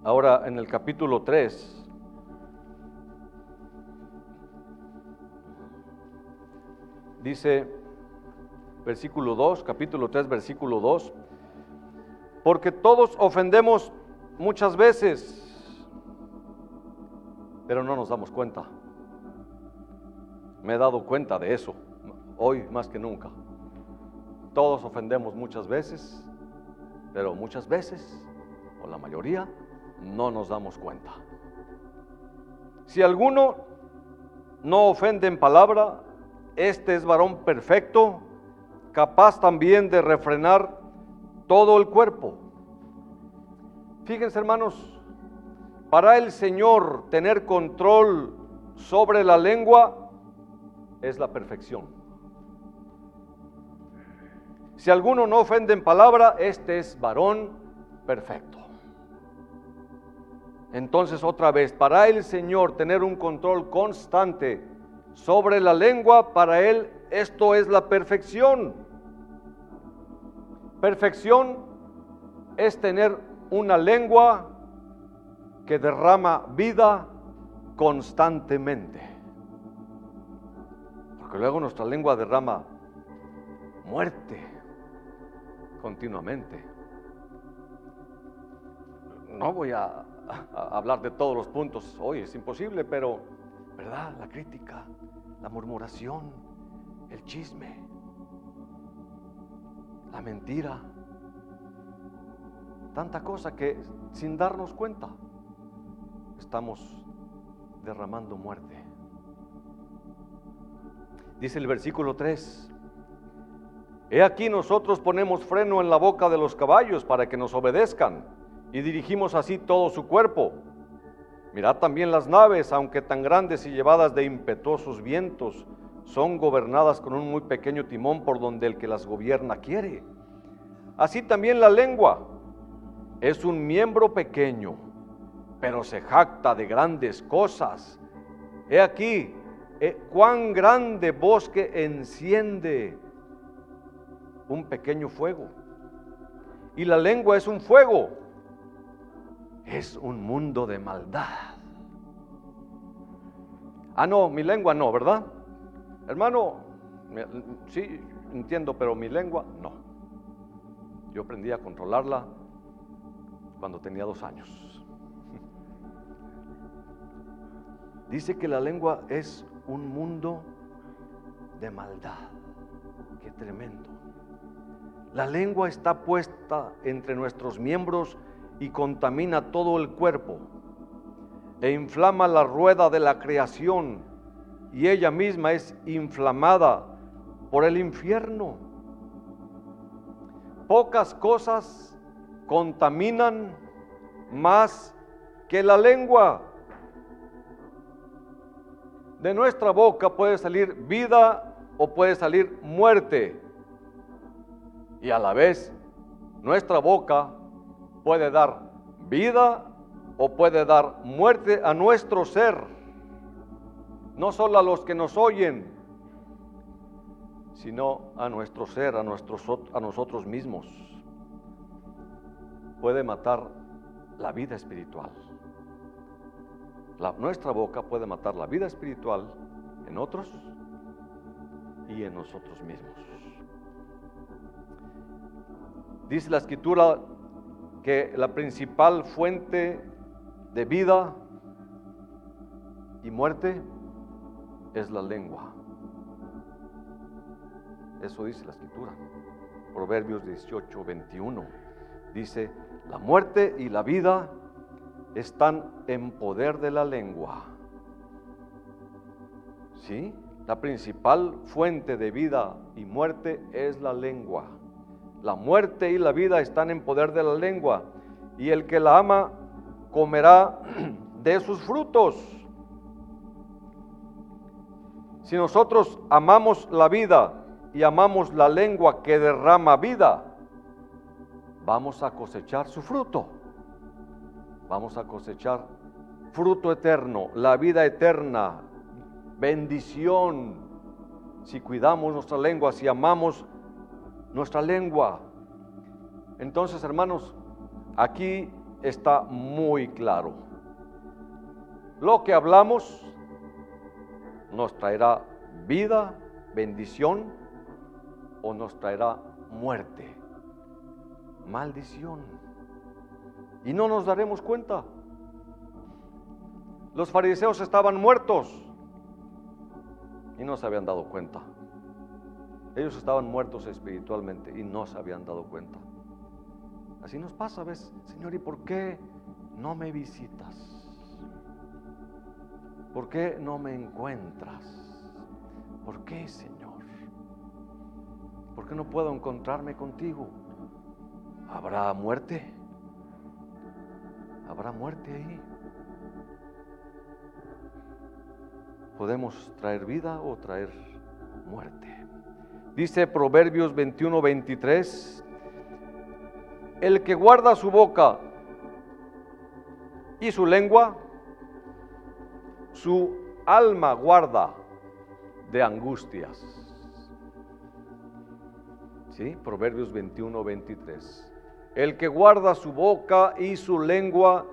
Ahora 0.04 0.46
en 0.46 0.58
el 0.58 0.68
capítulo 0.68 1.22
3. 1.22 1.84
Dice 7.22 7.68
versículo 8.84 9.34
2, 9.34 9.64
capítulo 9.64 10.08
3, 10.08 10.28
versículo 10.28 10.78
2 10.78 11.12
porque 12.46 12.70
todos 12.70 13.10
ofendemos 13.18 13.90
muchas 14.38 14.76
veces, 14.76 15.45
pero 17.66 17.82
no 17.82 17.96
nos 17.96 18.08
damos 18.08 18.30
cuenta. 18.30 18.64
Me 20.62 20.74
he 20.74 20.78
dado 20.78 21.04
cuenta 21.04 21.38
de 21.38 21.54
eso, 21.54 21.74
hoy 22.36 22.64
más 22.70 22.88
que 22.88 22.98
nunca. 22.98 23.30
Todos 24.54 24.84
ofendemos 24.84 25.34
muchas 25.34 25.68
veces, 25.68 26.24
pero 27.12 27.34
muchas 27.34 27.68
veces, 27.68 28.22
o 28.82 28.86
la 28.86 28.98
mayoría, 28.98 29.48
no 30.02 30.30
nos 30.30 30.48
damos 30.48 30.78
cuenta. 30.78 31.10
Si 32.86 33.02
alguno 33.02 33.56
no 34.62 34.88
ofende 34.88 35.26
en 35.26 35.38
palabra, 35.38 36.00
este 36.56 36.94
es 36.94 37.04
varón 37.04 37.44
perfecto, 37.44 38.20
capaz 38.92 39.40
también 39.40 39.90
de 39.90 40.00
refrenar 40.00 40.80
todo 41.46 41.78
el 41.78 41.88
cuerpo. 41.88 42.38
Fíjense 44.04 44.38
hermanos, 44.38 44.95
para 45.90 46.18
el 46.18 46.32
Señor 46.32 47.04
tener 47.10 47.44
control 47.44 48.34
sobre 48.76 49.24
la 49.24 49.38
lengua 49.38 50.10
es 51.02 51.18
la 51.18 51.28
perfección. 51.28 51.86
Si 54.76 54.90
alguno 54.90 55.26
no 55.26 55.40
ofende 55.40 55.72
en 55.72 55.82
palabra, 55.82 56.36
este 56.38 56.78
es 56.78 56.98
varón 57.00 57.50
perfecto. 58.06 58.58
Entonces 60.72 61.24
otra 61.24 61.52
vez, 61.52 61.72
para 61.72 62.08
el 62.08 62.22
Señor 62.22 62.76
tener 62.76 63.02
un 63.02 63.16
control 63.16 63.70
constante 63.70 64.62
sobre 65.14 65.60
la 65.60 65.72
lengua, 65.72 66.34
para 66.34 66.60
Él 66.60 66.90
esto 67.10 67.54
es 67.54 67.68
la 67.68 67.88
perfección. 67.88 68.74
Perfección 70.80 71.56
es 72.56 72.78
tener 72.78 73.16
una 73.50 73.78
lengua 73.78 74.55
que 75.66 75.78
derrama 75.78 76.46
vida 76.54 77.08
constantemente. 77.74 79.00
Porque 81.18 81.38
luego 81.38 81.58
nuestra 81.58 81.84
lengua 81.84 82.14
derrama 82.14 82.64
muerte 83.84 84.46
continuamente. 85.82 86.64
No 89.28 89.52
voy 89.52 89.72
a, 89.72 90.04
hablar 90.54 91.02
de 91.02 91.10
todos 91.10 91.36
los 91.36 91.48
puntos 91.48 91.96
hoy, 92.00 92.20
es 92.20 92.34
imposible, 92.34 92.84
pero, 92.84 93.20
¿verdad? 93.76 94.16
La 94.18 94.28
crítica, 94.28 94.84
la 95.42 95.48
murmuración, 95.48 96.32
el 97.10 97.22
chisme, 97.24 97.84
la 100.10 100.22
mentira, 100.22 100.80
tanta 102.94 103.22
cosa 103.22 103.54
que 103.54 103.80
sin 104.12 104.36
darnos 104.36 104.72
cuenta 104.72 105.08
estamos 106.38 106.80
derramando 107.84 108.36
muerte. 108.36 108.76
Dice 111.40 111.58
el 111.58 111.66
versículo 111.66 112.16
3, 112.16 112.72
He 114.08 114.22
aquí 114.22 114.48
nosotros 114.48 115.00
ponemos 115.00 115.44
freno 115.44 115.80
en 115.80 115.90
la 115.90 115.96
boca 115.96 116.28
de 116.28 116.38
los 116.38 116.54
caballos 116.54 117.04
para 117.04 117.28
que 117.28 117.36
nos 117.36 117.54
obedezcan 117.54 118.24
y 118.72 118.80
dirigimos 118.80 119.34
así 119.34 119.58
todo 119.58 119.90
su 119.90 120.06
cuerpo. 120.06 120.52
Mirad 121.52 121.78
también 121.78 122.10
las 122.10 122.28
naves, 122.28 122.72
aunque 122.72 123.02
tan 123.02 123.22
grandes 123.22 123.66
y 123.66 123.70
llevadas 123.70 124.14
de 124.14 124.24
impetuosos 124.24 125.02
vientos, 125.02 125.66
son 126.04 126.38
gobernadas 126.38 127.00
con 127.00 127.14
un 127.14 127.30
muy 127.30 127.40
pequeño 127.40 127.86
timón 127.86 128.22
por 128.22 128.38
donde 128.38 128.68
el 128.68 128.76
que 128.76 128.86
las 128.86 129.06
gobierna 129.06 129.56
quiere. 129.56 130.04
Así 130.96 131.22
también 131.22 131.58
la 131.58 131.68
lengua 131.68 132.28
es 133.20 133.44
un 133.44 133.66
miembro 133.66 134.14
pequeño, 134.14 134.76
pero 135.60 135.82
se 135.82 136.00
jacta 136.00 136.54
de 136.54 136.66
grandes 136.66 137.22
cosas. 137.22 138.00
He 138.68 138.80
aquí 138.80 139.34
eh, 139.80 139.96
cuán 140.10 140.52
grande 140.52 141.12
bosque 141.12 141.70
enciende 141.84 142.98
un 144.48 144.64
pequeño 144.64 145.08
fuego. 145.08 145.48
Y 146.76 146.84
la 146.84 146.98
lengua 146.98 147.36
es 147.36 147.46
un 147.46 147.60
fuego. 147.60 148.10
Es 149.64 149.96
un 149.96 150.22
mundo 150.22 150.66
de 150.66 150.78
maldad. 150.78 151.56
Ah, 153.94 154.06
no, 154.06 154.28
mi 154.28 154.42
lengua 154.42 154.74
no, 154.74 154.92
¿verdad? 154.92 155.24
Hermano, 156.06 156.56
sí, 157.68 158.00
entiendo, 158.32 158.74
pero 158.74 158.94
mi 158.94 159.08
lengua 159.08 159.44
no. 159.60 159.72
Yo 161.14 161.22
aprendí 161.22 161.50
a 161.50 161.58
controlarla 161.58 162.26
cuando 163.58 163.80
tenía 163.80 164.04
dos 164.04 164.22
años. 164.22 164.75
Dice 168.10 168.36
que 168.36 168.48
la 168.48 168.60
lengua 168.60 169.02
es 169.08 169.44
un 169.66 169.88
mundo 169.88 170.42
de 171.60 171.70
maldad. 171.70 172.28
Qué 173.22 173.30
tremendo. 173.32 173.88
La 175.12 175.26
lengua 175.26 175.68
está 175.68 176.02
puesta 176.02 176.72
entre 176.84 177.16
nuestros 177.16 177.58
miembros 177.58 178.16
y 178.60 178.70
contamina 178.70 179.50
todo 179.50 179.78
el 179.78 179.90
cuerpo 179.90 180.38
e 181.60 181.72
inflama 181.72 182.28
la 182.28 182.44
rueda 182.44 182.90
de 182.90 183.00
la 183.00 183.18
creación 183.18 184.02
y 184.72 184.88
ella 184.88 185.10
misma 185.10 185.52
es 185.52 185.74
inflamada 185.86 186.84
por 187.50 187.64
el 187.64 187.78
infierno. 187.78 188.58
Pocas 190.68 191.14
cosas 191.14 191.98
contaminan 192.46 193.56
más 194.32 194.94
que 195.48 195.62
la 195.62 195.78
lengua. 195.78 196.42
De 199.20 199.34
nuestra 199.34 199.70
boca 199.70 200.10
puede 200.14 200.38
salir 200.38 200.74
vida 200.74 201.54
o 201.78 201.94
puede 201.94 202.14
salir 202.14 202.58
muerte. 202.62 203.40
Y 205.00 205.10
a 205.10 205.18
la 205.18 205.32
vez, 205.32 205.72
nuestra 206.42 206.78
boca 206.78 207.30
puede 208.04 208.30
dar 208.30 208.60
vida 209.08 209.64
o 210.16 210.30
puede 210.30 210.64
dar 210.64 210.96
muerte 211.04 211.60
a 211.64 211.74
nuestro 211.74 212.24
ser 212.24 212.76
no 214.16 214.32
solo 214.32 214.58
a 214.58 214.62
los 214.62 214.80
que 214.80 214.94
nos 214.94 215.16
oyen, 215.16 215.66
sino 217.54 218.12
a 218.16 218.28
nuestro 218.28 218.66
ser, 218.66 218.96
a, 218.96 219.00
a 219.00 219.80
nosotros 219.80 220.26
mismos. 220.26 220.66
Puede 222.80 223.02
matar 223.02 223.44
la 224.18 224.32
vida 224.32 224.56
espiritual. 224.56 225.10
Nuestra 227.18 227.50
boca 227.50 227.82
puede 227.82 228.06
matar 228.06 228.34
la 228.34 228.46
vida 228.46 228.66
espiritual 228.66 229.26
en 229.86 229.98
otros 229.98 230.32
y 231.88 232.02
en 232.02 232.14
nosotros 232.14 232.60
mismos. 232.62 232.96
Dice 236.08 236.30
la 236.30 236.38
escritura 236.38 236.98
que 237.82 238.12
la 238.16 238.34
principal 238.34 239.04
fuente 239.04 239.80
de 240.54 240.64
vida 240.64 241.14
y 243.02 243.10
muerte 243.10 243.60
es 244.74 244.90
la 244.90 245.02
lengua. 245.02 245.52
Eso 248.02 248.24
dice 248.24 248.44
la 248.44 248.52
escritura. 248.52 248.92
Proverbios 249.74 250.24
18, 250.24 250.84
21. 250.84 251.44
Dice, 252.14 252.50
la 252.88 252.98
muerte 252.98 253.54
y 253.58 253.68
la 253.68 253.82
vida 253.82 254.30
están 255.16 255.64
en 255.86 256.10
poder 256.10 256.58
de 256.58 256.70
la 256.70 256.84
lengua. 256.84 257.44
¿Sí? 259.76 260.14
La 260.46 260.60
principal 260.60 261.34
fuente 261.46 261.96
de 261.96 262.10
vida 262.10 262.56
y 262.76 262.84
muerte 262.84 263.42
es 263.52 263.80
la 263.80 263.94
lengua. 263.94 264.44
La 265.22 265.34
muerte 265.34 265.90
y 265.90 265.98
la 265.98 266.12
vida 266.12 266.40
están 266.40 266.70
en 266.70 266.82
poder 266.82 267.12
de 267.12 267.22
la 267.22 267.34
lengua. 267.34 267.84
Y 268.36 268.50
el 268.50 268.66
que 268.66 268.78
la 268.78 268.98
ama 268.98 269.32
comerá 269.90 270.58
de 271.22 271.40
sus 271.40 271.62
frutos. 271.62 272.14
Si 275.22 275.34
nosotros 275.34 275.98
amamos 276.10 276.68
la 276.70 276.88
vida 276.88 277.32
y 277.72 277.82
amamos 277.82 278.34
la 278.34 278.50
lengua 278.50 279.02
que 279.02 279.18
derrama 279.18 279.78
vida, 279.78 280.24
vamos 281.64 282.02
a 282.02 282.10
cosechar 282.10 282.68
su 282.68 282.82
fruto. 282.82 283.35
Vamos 284.68 284.96
a 284.96 285.04
cosechar 285.04 285.66
fruto 286.32 286.72
eterno, 286.72 287.30
la 287.34 287.56
vida 287.56 287.84
eterna, 287.84 288.60
bendición, 289.38 290.56
si 291.44 291.60
cuidamos 291.60 292.12
nuestra 292.12 292.36
lengua, 292.36 292.72
si 292.72 292.88
amamos 292.88 293.46
nuestra 294.32 294.60
lengua. 294.60 295.20
Entonces, 296.38 296.82
hermanos, 296.82 297.34
aquí 297.96 298.50
está 298.82 299.22
muy 299.22 299.88
claro. 299.88 300.34
Lo 302.00 302.24
que 302.24 302.34
hablamos 302.34 303.02
nos 304.52 304.76
traerá 304.76 305.22
vida, 305.66 306.14
bendición 306.54 307.32
o 308.42 308.52
nos 308.52 308.78
traerá 308.78 309.16
muerte, 309.50 310.14
maldición. 311.48 312.20
Y 313.66 313.74
no 313.74 313.88
nos 313.88 314.06
daremos 314.06 314.40
cuenta. 314.40 314.84
Los 316.94 317.10
fariseos 317.10 317.60
estaban 317.60 318.00
muertos 318.00 318.48
y 320.38 320.44
no 320.44 320.56
se 320.56 320.66
habían 320.66 320.84
dado 320.84 321.04
cuenta. 321.06 321.40
Ellos 322.76 322.96
estaban 322.96 323.26
muertos 323.26 323.66
espiritualmente 323.66 324.56
y 324.56 324.62
no 324.62 324.86
se 324.86 324.96
habían 324.96 325.24
dado 325.24 325.42
cuenta. 325.44 325.80
Así 327.02 327.18
nos 327.18 327.32
pasa, 327.32 327.64
¿ves? 327.64 327.92
Señor, 328.04 328.34
¿y 328.34 328.38
por 328.38 328.58
qué 328.58 328.98
no 329.58 329.74
me 329.74 329.90
visitas? 329.90 330.76
¿Por 332.94 333.08
qué 333.08 333.36
no 333.40 333.58
me 333.58 333.74
encuentras? 333.74 334.62
¿Por 335.84 336.04
qué, 336.04 336.28
Señor? 336.28 336.84
¿Por 338.54 338.68
qué 338.68 338.76
no 338.76 338.84
puedo 338.84 339.12
encontrarme 339.12 339.74
contigo? 339.74 340.28
¿Habrá 341.48 341.92
muerte? 341.92 342.55
¿Habrá 344.48 344.72
muerte 344.72 345.12
ahí? 345.12 345.40
Podemos 348.96 349.52
traer 349.56 349.84
vida 349.84 350.20
o 350.20 350.36
traer 350.36 350.70
muerte. 351.46 351.94
Dice 352.74 353.06
Proverbios 353.06 353.74
21, 353.74 354.20
23, 354.22 355.24
el 356.80 357.02
que 357.02 357.14
guarda 357.14 357.56
su 357.56 357.70
boca 357.70 358.18
y 360.20 360.30
su 360.30 360.46
lengua, 360.46 360.96
su 362.72 363.16
alma 363.46 363.92
guarda 363.94 364.54
de 365.50 365.62
angustias. 365.62 366.44
¿Sí? 369.10 369.36
Proverbios 369.42 369.92
21, 369.92 370.44
23. 370.44 371.25
El 371.76 371.98
que 371.98 372.08
guarda 372.08 372.54
su 372.54 372.72
boca 372.72 373.34
y 373.38 373.54
su 373.54 373.78
lengua, 373.78 374.46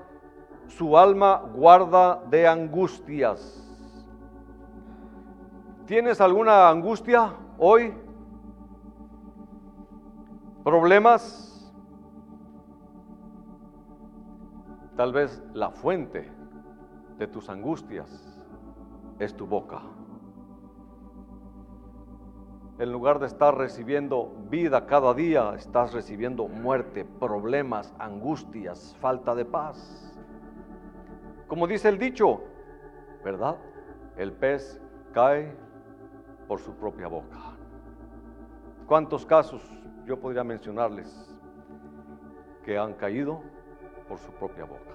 su 0.68 0.98
alma 0.98 1.42
guarda 1.56 2.22
de 2.30 2.46
angustias. 2.46 3.64
¿Tienes 5.86 6.20
alguna 6.20 6.68
angustia 6.68 7.34
hoy? 7.58 7.94
¿Problemas? 10.66 11.74
Tal 14.98 15.14
vez 15.14 15.42
la 15.54 15.72
fuente 15.72 16.30
de 17.18 17.28
tus 17.28 17.48
angustias 17.48 18.38
es 19.18 19.34
tu 19.34 19.48
boca. 19.48 19.82
En 22.80 22.92
lugar 22.92 23.20
de 23.20 23.28
estar 23.28 23.56
recibiendo 23.56 24.34
vida 24.50 24.86
cada 24.86 25.14
día, 25.14 25.54
estás 25.56 25.94
recibiendo 25.94 26.48
muerte, 26.48 27.06
problemas, 27.06 27.94
angustias, 28.00 28.96
falta 29.00 29.36
de 29.36 29.46
paz. 29.46 30.14
Como 31.48 31.68
dice 31.68 31.90
el 31.90 31.98
dicho, 31.98 32.42
¿verdad? 33.24 33.58
El 34.18 34.32
pez 34.34 34.82
cae 35.14 35.56
por 36.48 36.60
su 36.60 36.74
propia 36.76 37.08
boca. 37.08 37.38
¿Cuántos 38.88 39.26
casos 39.26 39.62
yo 40.06 40.20
podría 40.20 40.44
mencionarles 40.44 41.36
que 42.66 42.78
han 42.78 42.94
caído 42.94 43.42
por 44.08 44.18
su 44.18 44.32
propia 44.32 44.66
boca? 44.66 44.94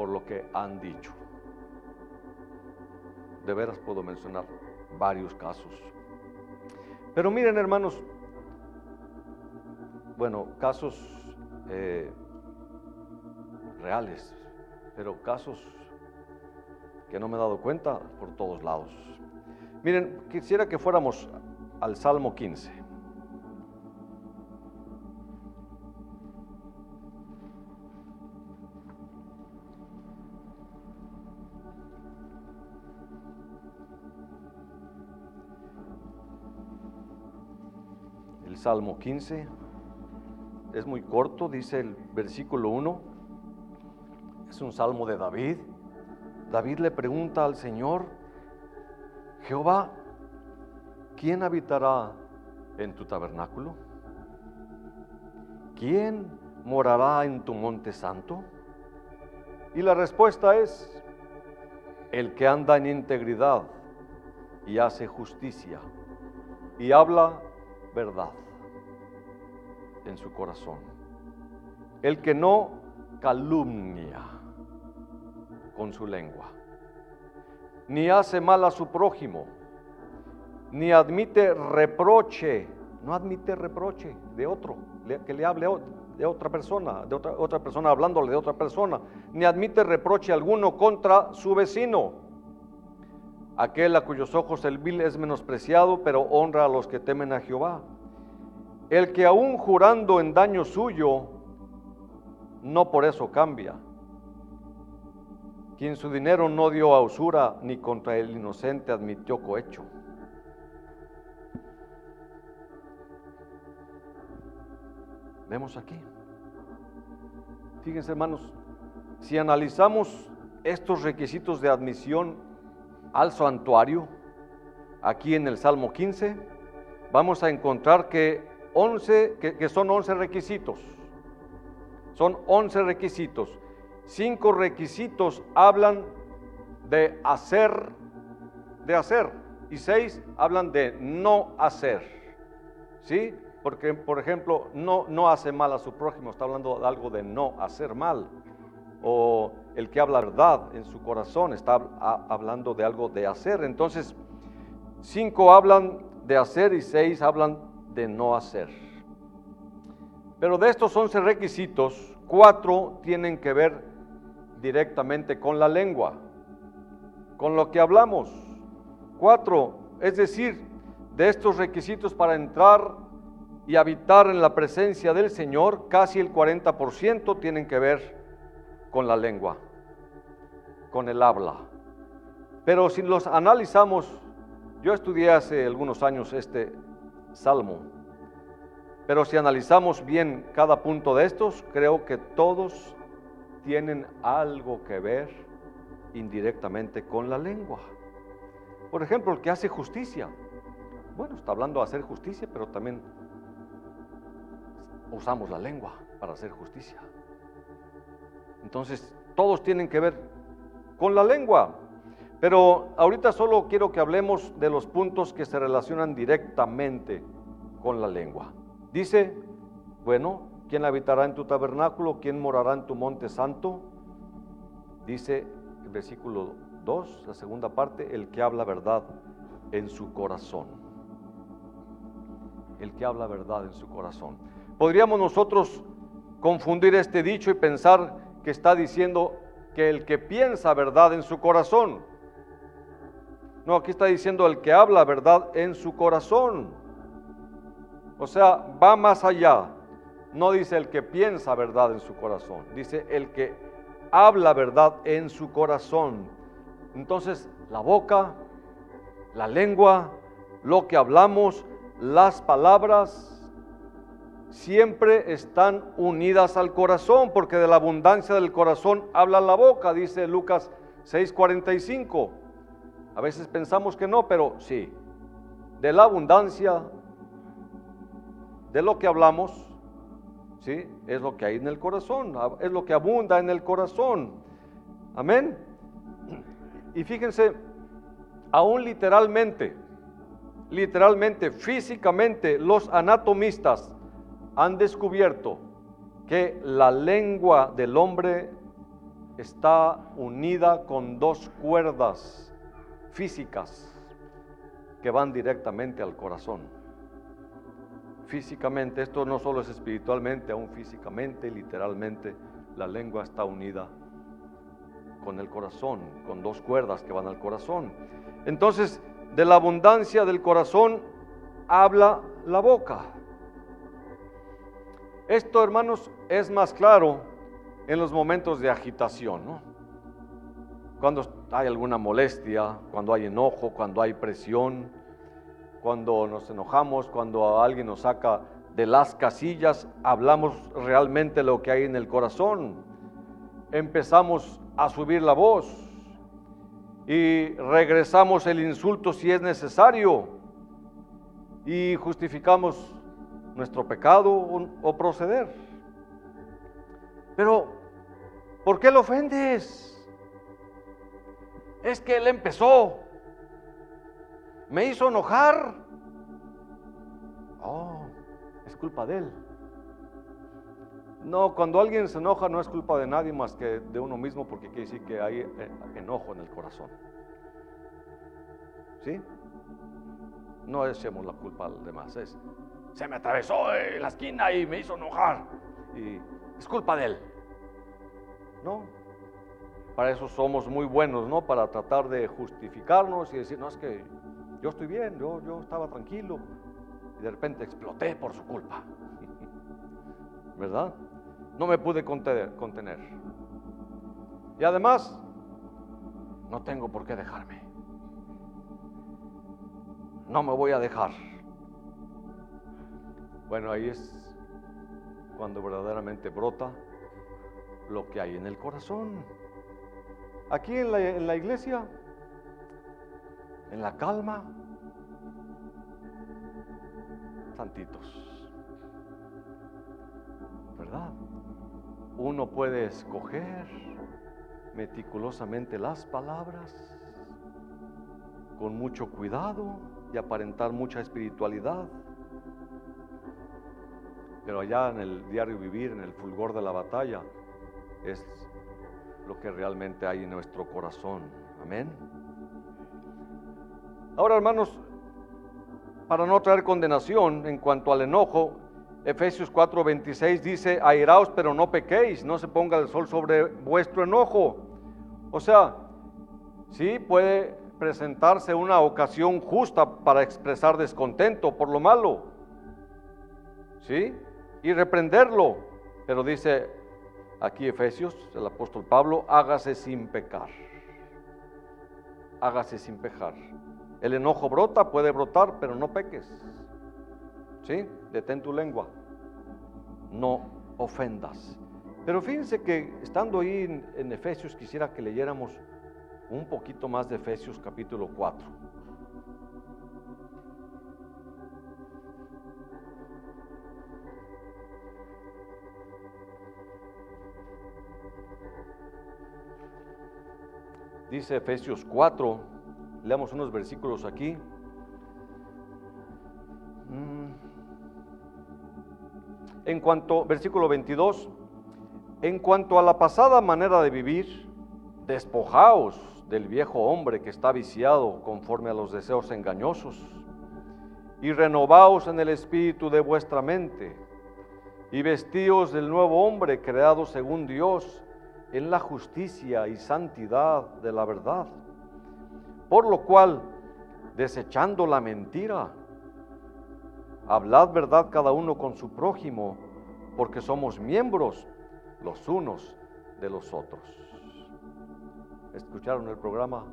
por 0.00 0.08
lo 0.08 0.24
que 0.24 0.44
han 0.54 0.80
dicho. 0.80 1.12
De 3.44 3.52
veras 3.54 3.78
puedo 3.78 4.02
mencionar 4.02 4.46
varios 4.98 5.34
casos. 5.34 5.72
Pero 7.14 7.30
miren 7.30 7.58
hermanos, 7.58 8.00
bueno, 10.16 10.48
casos 10.58 10.96
eh, 11.68 12.10
reales, 13.80 14.34
pero 14.94 15.20
casos 15.22 15.64
que 17.10 17.18
no 17.18 17.28
me 17.28 17.36
he 17.36 17.40
dado 17.40 17.58
cuenta 17.58 17.98
por 18.18 18.36
todos 18.36 18.62
lados. 18.62 18.90
Miren, 19.82 20.22
quisiera 20.30 20.68
que 20.68 20.78
fuéramos 20.78 21.28
al 21.80 21.96
Salmo 21.96 22.34
15. 22.34 22.79
Salmo 38.60 38.98
15. 38.98 39.48
Es 40.74 40.84
muy 40.84 41.00
corto, 41.00 41.48
dice 41.48 41.80
el 41.80 41.96
versículo 42.12 42.68
1. 42.68 43.00
Es 44.50 44.60
un 44.60 44.70
salmo 44.70 45.06
de 45.06 45.16
David. 45.16 45.56
David 46.52 46.80
le 46.80 46.90
pregunta 46.90 47.46
al 47.46 47.56
Señor, 47.56 48.04
Jehová, 49.44 49.88
¿quién 51.16 51.42
habitará 51.42 52.12
en 52.76 52.94
tu 52.94 53.06
tabernáculo? 53.06 53.76
¿Quién 55.74 56.30
morará 56.66 57.24
en 57.24 57.40
tu 57.40 57.54
monte 57.54 57.92
santo? 57.94 58.44
Y 59.74 59.80
la 59.80 59.94
respuesta 59.94 60.54
es, 60.54 61.02
el 62.12 62.34
que 62.34 62.46
anda 62.46 62.76
en 62.76 62.84
integridad 62.84 63.62
y 64.66 64.76
hace 64.76 65.06
justicia 65.06 65.80
y 66.78 66.92
habla 66.92 67.40
verdad 67.94 68.28
en 70.04 70.16
su 70.16 70.32
corazón. 70.32 70.78
El 72.02 72.20
que 72.20 72.34
no 72.34 72.70
calumnia 73.20 74.22
con 75.76 75.92
su 75.92 76.06
lengua, 76.06 76.46
ni 77.88 78.08
hace 78.08 78.40
mal 78.40 78.64
a 78.64 78.70
su 78.70 78.86
prójimo, 78.86 79.46
ni 80.72 80.92
admite 80.92 81.52
reproche, 81.54 82.68
no 83.04 83.14
admite 83.14 83.54
reproche 83.54 84.14
de 84.36 84.46
otro, 84.46 84.76
que 85.26 85.34
le 85.34 85.44
hable 85.44 85.66
de 86.16 86.26
otra 86.26 86.50
persona, 86.50 87.04
de 87.06 87.14
otra, 87.14 87.32
otra 87.32 87.58
persona 87.58 87.90
hablándole 87.90 88.30
de 88.30 88.36
otra 88.36 88.52
persona, 88.52 89.00
ni 89.32 89.44
admite 89.44 89.82
reproche 89.82 90.32
alguno 90.32 90.76
contra 90.76 91.32
su 91.32 91.54
vecino. 91.54 92.12
Aquel 93.56 93.96
a 93.96 94.02
cuyos 94.02 94.34
ojos 94.34 94.64
el 94.64 94.78
vil 94.78 95.00
es 95.00 95.18
menospreciado, 95.18 96.02
pero 96.02 96.22
honra 96.22 96.64
a 96.64 96.68
los 96.68 96.86
que 96.86 96.98
temen 96.98 97.32
a 97.32 97.40
Jehová. 97.40 97.82
El 98.90 99.12
que 99.12 99.24
aún 99.24 99.56
jurando 99.56 100.20
en 100.20 100.34
daño 100.34 100.64
suyo, 100.64 101.28
no 102.62 102.90
por 102.90 103.04
eso 103.04 103.30
cambia. 103.30 103.76
quien 105.78 105.96
su 105.96 106.10
dinero 106.10 106.50
no 106.50 106.68
dio 106.68 106.94
a 106.94 107.00
usura 107.00 107.56
ni 107.62 107.78
contra 107.78 108.18
el 108.18 108.32
inocente 108.32 108.92
admitió 108.92 109.40
cohecho. 109.40 109.82
Vemos 115.48 115.78
aquí. 115.78 115.98
Fíjense 117.82 118.12
hermanos, 118.12 118.52
si 119.20 119.38
analizamos 119.38 120.30
estos 120.64 121.02
requisitos 121.02 121.62
de 121.62 121.70
admisión 121.70 122.36
al 123.14 123.32
santuario, 123.32 124.06
aquí 125.00 125.34
en 125.34 125.48
el 125.48 125.56
Salmo 125.56 125.94
15, 125.94 126.36
vamos 127.10 127.42
a 127.42 127.48
encontrar 127.48 128.10
que, 128.10 128.49
11, 128.74 129.36
que, 129.58 129.68
son 129.68 129.90
11 129.90 130.14
requisitos. 130.14 130.78
Son 132.14 132.38
11 132.46 132.82
requisitos. 132.82 133.48
Cinco 134.04 134.52
requisitos 134.52 135.42
hablan 135.54 136.04
de 136.88 137.18
hacer, 137.22 137.90
de 138.84 138.94
hacer, 138.94 139.30
y 139.70 139.76
seis 139.76 140.20
hablan 140.36 140.72
de 140.72 140.96
no 140.98 141.54
hacer. 141.58 142.02
¿Sí? 143.02 143.32
Porque, 143.62 143.94
por 143.94 144.18
ejemplo, 144.18 144.68
no, 144.74 145.04
no 145.08 145.28
hace 145.28 145.52
mal 145.52 145.72
a 145.72 145.78
su 145.78 145.92
prójimo, 145.92 146.30
está 146.30 146.44
hablando 146.44 146.78
de 146.78 146.86
algo 146.86 147.10
de 147.10 147.22
no 147.22 147.54
hacer 147.60 147.94
mal. 147.94 148.28
O 149.02 149.52
el 149.76 149.90
que 149.90 150.00
habla 150.00 150.20
verdad 150.20 150.74
en 150.74 150.84
su 150.84 151.02
corazón 151.02 151.52
está 151.52 151.80
hablando 152.28 152.74
de 152.74 152.84
algo 152.84 153.08
de 153.08 153.26
hacer. 153.26 153.62
Entonces, 153.64 154.14
cinco 155.02 155.52
hablan 155.52 155.98
de 156.26 156.36
hacer 156.36 156.74
y 156.74 156.82
seis 156.82 157.22
hablan 157.22 157.69
de 157.94 158.08
no 158.08 158.34
hacer. 158.34 158.68
Pero 160.38 160.56
de 160.56 160.70
estos 160.70 160.96
once 160.96 161.20
requisitos, 161.20 162.16
cuatro 162.26 163.00
tienen 163.02 163.38
que 163.38 163.52
ver 163.52 163.84
directamente 164.60 165.38
con 165.38 165.58
la 165.58 165.68
lengua, 165.68 166.14
con 167.36 167.56
lo 167.56 167.70
que 167.70 167.80
hablamos. 167.80 168.30
Cuatro, 169.18 169.78
es 170.00 170.16
decir, 170.16 170.66
de 171.16 171.28
estos 171.28 171.56
requisitos 171.56 172.14
para 172.14 172.34
entrar 172.34 172.94
y 173.66 173.76
habitar 173.76 174.28
en 174.28 174.40
la 174.40 174.54
presencia 174.54 175.12
del 175.12 175.30
Señor, 175.30 175.88
casi 175.88 176.18
el 176.18 176.32
40% 176.32 177.38
tienen 177.38 177.68
que 177.68 177.78
ver 177.78 178.16
con 178.90 179.06
la 179.06 179.16
lengua, 179.16 179.58
con 180.90 181.08
el 181.08 181.22
habla. 181.22 181.56
Pero 182.64 182.88
si 182.88 183.02
los 183.02 183.26
analizamos, 183.26 184.10
yo 184.82 184.94
estudié 184.94 185.30
hace 185.30 185.66
algunos 185.66 186.02
años 186.02 186.32
este 186.32 186.72
salmo, 187.32 187.80
pero 189.06 189.24
si 189.24 189.36
analizamos 189.36 190.04
bien 190.04 190.46
cada 190.54 190.82
punto 190.82 191.16
de 191.16 191.24
estos, 191.24 191.64
creo 191.72 192.04
que 192.04 192.16
todos 192.16 192.94
tienen 193.64 194.06
algo 194.22 194.84
que 194.84 195.00
ver 195.00 195.28
indirectamente 196.14 197.04
con 197.04 197.28
la 197.28 197.36
lengua. 197.36 197.80
Por 198.90 199.02
ejemplo, 199.02 199.32
el 199.32 199.40
que 199.40 199.50
hace 199.50 199.68
justicia. 199.68 200.28
Bueno, 201.16 201.36
está 201.36 201.52
hablando 201.52 201.80
de 201.80 201.84
hacer 201.84 202.02
justicia, 202.02 202.48
pero 202.52 202.68
también 202.68 203.00
usamos 205.10 205.50
la 205.50 205.58
lengua 205.58 205.94
para 206.18 206.32
hacer 206.32 206.50
justicia. 206.50 207.00
Entonces, 208.62 209.12
todos 209.34 209.62
tienen 209.62 209.88
que 209.88 210.00
ver 210.00 210.14
con 210.98 211.14
la 211.14 211.24
lengua. 211.24 211.74
Pero 212.40 212.88
ahorita 212.96 213.32
solo 213.32 213.66
quiero 213.68 213.92
que 213.92 214.00
hablemos 214.00 214.58
de 214.58 214.70
los 214.70 214.86
puntos 214.86 215.34
que 215.34 215.44
se 215.44 215.58
relacionan 215.58 216.14
directamente 216.14 217.22
con 217.82 218.00
la 218.00 218.08
lengua. 218.08 218.52
Dice, 218.92 219.36
bueno, 220.04 220.42
¿quién 220.68 220.84
habitará 220.86 221.26
en 221.26 221.34
tu 221.34 221.44
tabernáculo? 221.44 222.18
¿Quién 222.20 222.40
morará 222.40 222.72
en 222.72 222.86
tu 222.86 222.94
monte 222.94 223.28
santo? 223.28 223.80
Dice 225.06 225.46
el 225.84 225.90
versículo 225.90 226.54
2, 226.84 227.24
la 227.26 227.34
segunda 227.34 227.68
parte, 227.68 228.14
el 228.14 228.28
que 228.28 228.40
habla 228.40 228.64
verdad 228.64 229.02
en 229.72 229.90
su 229.90 230.12
corazón. 230.14 230.66
El 232.78 232.92
que 232.94 233.04
habla 233.04 233.26
verdad 233.26 233.64
en 233.64 233.74
su 233.74 233.86
corazón. 233.86 234.38
Podríamos 234.78 235.18
nosotros 235.18 235.82
confundir 236.40 236.94
este 236.94 237.22
dicho 237.22 237.50
y 237.50 237.54
pensar 237.54 238.16
que 238.42 238.50
está 238.50 238.74
diciendo 238.74 239.34
que 239.74 239.90
el 239.90 240.06
que 240.06 240.18
piensa 240.18 240.72
verdad 240.72 241.12
en 241.12 241.22
su 241.22 241.38
corazón. 241.38 242.08
No, 243.66 243.76
aquí 243.76 243.90
está 243.90 244.06
diciendo 244.06 244.46
el 244.46 244.60
que 244.60 244.72
habla 244.72 245.04
verdad 245.04 245.48
en 245.54 245.74
su 245.74 245.94
corazón. 245.94 246.68
O 248.18 248.26
sea, 248.26 248.64
va 248.82 248.96
más 248.96 249.24
allá. 249.24 249.66
No 250.32 250.52
dice 250.52 250.76
el 250.76 250.88
que 250.88 251.02
piensa 251.02 251.54
verdad 251.54 251.92
en 251.92 252.00
su 252.00 252.14
corazón. 252.14 252.64
Dice 252.74 253.06
el 253.10 253.30
que 253.30 253.54
habla 254.10 254.52
verdad 254.52 254.94
en 255.04 255.28
su 255.28 255.52
corazón. 255.52 256.28
Entonces, 256.94 257.48
la 257.70 257.80
boca, 257.80 258.34
la 259.34 259.46
lengua, 259.46 260.10
lo 260.62 260.86
que 260.86 260.96
hablamos, 260.96 261.64
las 262.00 262.42
palabras, 262.42 263.40
siempre 264.50 265.32
están 265.32 265.84
unidas 265.96 266.56
al 266.56 266.72
corazón, 266.72 267.30
porque 267.32 267.56
de 267.56 267.68
la 267.68 267.76
abundancia 267.76 268.34
del 268.34 268.52
corazón 268.52 269.04
habla 269.12 269.40
la 269.40 269.54
boca, 269.54 269.92
dice 269.94 270.26
Lucas 270.26 270.70
6:45. 271.04 272.30
A 273.14 273.20
veces 273.20 273.48
pensamos 273.48 273.96
que 273.96 274.06
no, 274.06 274.28
pero 274.28 274.54
sí. 274.58 274.92
De 275.80 275.92
la 275.92 276.04
abundancia 276.04 276.82
de 278.72 278.82
lo 278.82 278.98
que 278.98 279.06
hablamos, 279.06 279.66
¿sí? 280.60 280.86
Es 281.06 281.20
lo 281.20 281.36
que 281.36 281.46
hay 281.46 281.56
en 281.56 281.66
el 281.66 281.78
corazón, 281.78 282.34
es 282.60 282.70
lo 282.70 282.84
que 282.84 282.92
abunda 282.92 283.38
en 283.38 283.50
el 283.50 283.64
corazón. 283.64 284.32
Amén. 285.16 285.58
Y 286.94 287.04
fíjense, 287.04 287.54
aún 288.52 288.84
literalmente, 288.84 289.76
literalmente, 290.70 291.50
físicamente, 291.50 292.58
los 292.58 292.88
anatomistas 292.90 293.90
han 294.54 294.78
descubierto 294.78 295.58
que 296.28 296.60
la 296.62 296.90
lengua 296.90 297.72
del 297.74 297.96
hombre 297.96 298.50
está 299.38 299.98
unida 300.16 300.84
con 300.84 301.18
dos 301.18 301.50
cuerdas 301.60 302.49
físicas 303.12 303.92
que 305.02 305.10
van 305.10 305.32
directamente 305.32 306.02
al 306.02 306.16
corazón. 306.16 306.60
Físicamente, 308.26 309.02
esto 309.02 309.24
no 309.24 309.38
solo 309.38 309.60
es 309.60 309.68
espiritualmente, 309.68 310.52
aún 310.52 310.68
físicamente, 310.68 311.50
literalmente, 311.50 312.36
la 312.76 312.86
lengua 312.86 313.24
está 313.24 313.44
unida 313.44 313.88
con 315.24 315.40
el 315.40 315.48
corazón, 315.48 316.00
con 316.26 316.42
dos 316.42 316.62
cuerdas 316.62 317.02
que 317.02 317.12
van 317.12 317.26
al 317.26 317.38
corazón. 317.38 317.92
Entonces, 318.46 319.02
de 319.34 319.44
la 319.44 319.56
abundancia 319.56 320.24
del 320.24 320.40
corazón 320.42 321.00
habla 321.68 322.20
la 322.46 322.60
boca. 322.60 323.00
Esto, 325.28 325.62
hermanos, 325.62 326.10
es 326.28 326.50
más 326.50 326.72
claro 326.72 327.22
en 327.86 327.98
los 327.98 328.12
momentos 328.12 328.60
de 328.60 328.70
agitación, 328.70 329.44
¿no? 329.44 329.69
Cuando 331.00 331.22
hay 331.50 331.66
alguna 331.66 331.96
molestia, 331.96 332.78
cuando 332.90 333.14
hay 333.14 333.24
enojo, 333.24 333.70
cuando 333.70 334.02
hay 334.02 334.12
presión, 334.12 334.90
cuando 335.82 336.26
nos 336.26 336.50
enojamos, 336.50 337.08
cuando 337.08 337.62
alguien 337.62 337.86
nos 337.86 338.00
saca 338.00 338.42
de 338.76 338.86
las 338.86 339.14
casillas, 339.14 339.88
hablamos 340.02 340.54
realmente 340.74 341.42
lo 341.42 341.62
que 341.62 341.70
hay 341.70 341.84
en 341.84 341.96
el 341.96 342.06
corazón. 342.06 342.84
Empezamos 343.72 344.60
a 344.76 344.90
subir 344.90 345.22
la 345.22 345.32
voz 345.32 345.66
y 347.06 347.54
regresamos 347.54 348.46
el 348.46 348.60
insulto 348.60 349.14
si 349.14 349.30
es 349.30 349.40
necesario 349.40 350.28
y 351.64 351.96
justificamos 351.96 352.94
nuestro 353.54 353.86
pecado 353.86 354.30
o, 354.82 354.96
proceder. 354.96 355.54
Pero, 357.36 357.68
¿por 358.64 358.78
qué 358.78 358.90
lo 358.90 359.00
ofendes? 359.00 359.99
Es 361.82 362.00
que 362.00 362.16
él 362.16 362.26
empezó, 362.26 362.98
me 364.68 364.84
hizo 364.86 365.08
enojar. 365.08 365.74
Oh, 367.62 368.06
es 368.66 368.76
culpa 368.76 369.06
de 369.06 369.18
él. 369.18 369.32
No, 371.24 371.54
cuando 371.54 371.80
alguien 371.80 372.08
se 372.08 372.18
enoja 372.18 372.48
no 372.48 372.60
es 372.60 372.68
culpa 372.68 372.98
de 372.98 373.06
nadie 373.06 373.32
más 373.32 373.54
que 373.54 373.80
de 373.80 374.00
uno 374.00 374.16
mismo 374.16 374.46
porque 374.46 374.68
quiere 374.68 374.82
decir 374.82 375.04
que 375.04 375.20
hay 375.20 375.40
eh, 375.40 375.70
enojo 375.96 376.32
en 376.32 376.40
el 376.40 376.50
corazón. 376.50 376.90
¿Sí? 379.02 379.20
No 380.66 380.86
echemos 380.86 381.24
la 381.26 381.32
culpa 381.32 381.66
al 381.66 381.84
demás, 381.84 382.16
es 382.16 382.38
se 382.92 383.08
me 383.08 383.16
atravesó 383.16 383.74
en 383.74 384.02
la 384.02 384.08
esquina 384.08 384.52
y 384.52 384.66
me 384.66 384.80
hizo 384.80 384.96
enojar. 384.96 385.44
Y 385.94 386.20
es 386.58 386.68
culpa 386.68 386.96
de 386.96 387.04
él. 387.06 387.18
No. 388.64 388.84
Para 390.00 390.12
eso 390.12 390.28
somos 390.28 390.66
muy 390.66 390.86
buenos, 390.86 391.28
¿no? 391.28 391.42
Para 391.42 391.68
tratar 391.68 392.08
de 392.08 392.26
justificarnos 392.26 393.34
y 393.34 393.36
decir, 393.36 393.58
no, 393.58 393.68
es 393.68 393.76
que 393.76 394.02
yo 394.62 394.70
estoy 394.70 394.86
bien, 394.86 395.18
yo, 395.18 395.42
yo 395.42 395.60
estaba 395.60 395.88
tranquilo. 395.88 396.38
Y 397.18 397.22
de 397.22 397.30
repente 397.30 397.64
exploté 397.64 398.16
por 398.16 398.32
su 398.32 398.42
culpa. 398.46 398.82
¿Verdad? 400.58 400.94
No 401.58 401.66
me 401.66 401.76
pude 401.76 402.02
contener. 402.02 402.56
contener. 402.56 402.98
Y 404.58 404.64
además, 404.64 405.22
no 406.48 406.62
tengo 406.62 406.88
por 406.88 407.04
qué 407.04 407.14
dejarme. 407.14 407.62
No 410.28 410.42
me 410.42 410.54
voy 410.54 410.70
a 410.70 410.78
dejar. 410.78 411.10
Bueno, 413.50 413.70
ahí 413.70 413.90
es 413.90 414.34
cuando 415.36 415.62
verdaderamente 415.62 416.30
brota 416.30 416.72
lo 417.90 418.08
que 418.08 418.18
hay 418.18 418.36
en 418.36 418.46
el 418.46 418.56
corazón. 418.56 419.39
Aquí 420.50 420.76
en 420.76 420.90
la, 421.26 421.36
iglesia, 421.36 421.86
en 423.70 423.80
la 423.80 423.96
calma, 423.96 424.42
santitos. 427.56 428.50
¿Verdad? 430.76 431.12
Uno 432.18 432.50
puede 432.50 432.86
escoger 432.86 433.64
meticulosamente 434.74 435.78
las 435.78 436.04
palabras 436.06 436.98
con 438.58 438.76
mucho 438.76 439.08
cuidado 439.08 439.78
y 440.12 440.16
aparentar 440.16 440.72
mucha 440.72 441.00
espiritualidad. 441.00 441.88
Pero 444.44 444.58
allá 444.58 444.88
en 444.90 444.98
el 444.98 445.30
diario 445.30 445.60
vivir, 445.60 445.92
en 445.92 446.00
el 446.00 446.12
fulgor 446.12 446.52
de 446.54 446.62
la 446.62 446.72
batalla, 446.72 447.20
es 448.04 448.49
lo 449.30 449.38
que 449.38 449.48
realmente 449.48 450.08
hay 450.08 450.24
en 450.24 450.30
nuestro 450.30 450.68
corazón. 450.68 451.22
Amén. 451.62 451.88
Ahora, 454.16 454.34
hermanos, 454.34 454.76
para 456.08 456.26
no 456.26 456.42
traer 456.42 456.64
condenación 456.64 457.46
en 457.46 457.58
cuanto 457.58 457.92
al 457.92 458.02
enojo, 458.02 458.56
Efesios 459.04 459.48
4:26 459.52 460.40
dice, 460.40 460.80
airaos 460.82 461.30
pero 461.30 461.54
no 461.54 461.70
pequéis, 461.70 462.24
no 462.24 462.38
se 462.38 462.48
ponga 462.48 462.76
el 462.78 462.88
sol 462.88 463.06
sobre 463.06 463.44
vuestro 463.44 464.02
enojo. 464.02 464.56
O 465.30 465.38
sea, 465.38 465.76
sí 466.70 466.98
puede 466.98 467.56
presentarse 467.78 468.52
una 468.52 468.80
ocasión 468.80 469.40
justa 469.40 469.88
para 469.88 470.24
expresar 470.24 470.76
descontento 470.76 471.56
por 471.56 471.68
lo 471.68 471.78
malo, 471.78 472.24
¿sí? 473.82 474.12
Y 474.64 474.72
reprenderlo. 474.72 475.58
Pero 476.04 476.24
dice 476.24 476.79
aquí 477.40 477.66
Efesios, 477.66 478.16
el 478.34 478.46
apóstol 478.46 478.84
Pablo, 478.84 479.24
hágase 479.28 479.74
sin 479.74 480.08
pecar. 480.08 480.48
Hágase 482.40 482.78
sin 482.78 482.96
pecar. 482.98 483.34
El 484.00 484.14
enojo 484.14 484.48
brota, 484.48 484.90
puede 484.90 485.10
brotar, 485.10 485.58
pero 485.60 485.74
no 485.74 485.88
peques. 485.88 486.26
¿Sí? 487.62 487.86
Detén 488.12 488.42
tu 488.42 488.52
lengua. 488.52 488.86
No 490.12 490.50
ofendas. 490.78 491.58
Pero 492.06 492.22
fíjense 492.22 492.62
que 492.62 492.92
estando 493.02 493.40
ahí 493.40 493.64
en, 493.64 493.86
en, 493.96 494.12
Efesios, 494.12 494.54
quisiera 494.54 494.92
que 494.92 495.02
leyéramos 495.02 495.52
un 496.30 496.46
poquito 496.46 496.88
más 496.88 497.08
de 497.08 497.16
Efesios 497.16 497.58
capítulo 497.58 498.08
4. 498.08 498.59
Dice 511.10 511.36
Efesios 511.36 511.84
4, 511.84 512.38
leamos 513.04 513.32
unos 513.32 513.50
versículos 513.50 514.04
aquí. 514.04 514.36
En 519.64 519.80
cuanto, 519.80 520.24
versículo 520.24 520.68
22, 520.68 521.28
en 522.22 522.38
cuanto 522.38 522.78
a 522.78 522.82
la 522.82 522.96
pasada 522.96 523.40
manera 523.40 523.82
de 523.82 523.90
vivir, 523.90 524.48
despojaos 525.08 526.24
del 526.28 526.46
viejo 526.46 526.78
hombre 526.78 527.20
que 527.20 527.30
está 527.30 527.50
viciado 527.50 528.22
conforme 528.22 528.70
a 528.70 528.74
los 528.74 528.92
deseos 528.92 529.32
engañosos, 529.32 530.00
y 531.20 531.32
renovaos 531.32 532.06
en 532.06 532.20
el 532.20 532.28
espíritu 532.28 532.88
de 532.88 533.00
vuestra 533.00 533.42
mente, 533.42 533.96
y 534.92 535.02
vestíos 535.02 535.72
del 535.72 535.88
nuevo 535.88 536.24
hombre 536.24 536.60
creado 536.60 537.04
según 537.04 537.48
Dios 537.48 538.00
en 538.52 538.70
la 538.70 538.78
justicia 538.78 539.68
y 539.68 539.76
santidad 539.76 540.66
de 540.82 540.92
la 540.92 541.04
verdad. 541.04 541.46
Por 542.68 542.88
lo 542.88 543.02
cual, 543.04 543.42
desechando 544.16 544.86
la 544.86 545.00
mentira, 545.00 545.72
Hablad 547.26 547.72
verdad 547.72 548.10
cada 548.10 548.32
uno 548.32 548.58
con 548.58 548.74
su 548.74 548.90
prójimo, 548.90 549.56
porque 550.16 550.40
somos 550.40 550.80
miembros 550.80 551.46
los 552.02 552.28
unos 552.28 552.76
de 553.20 553.30
los 553.30 553.54
otros. 553.54 553.80
¿Escucharon 555.54 556.08
el 556.08 556.16
programa 556.16 556.64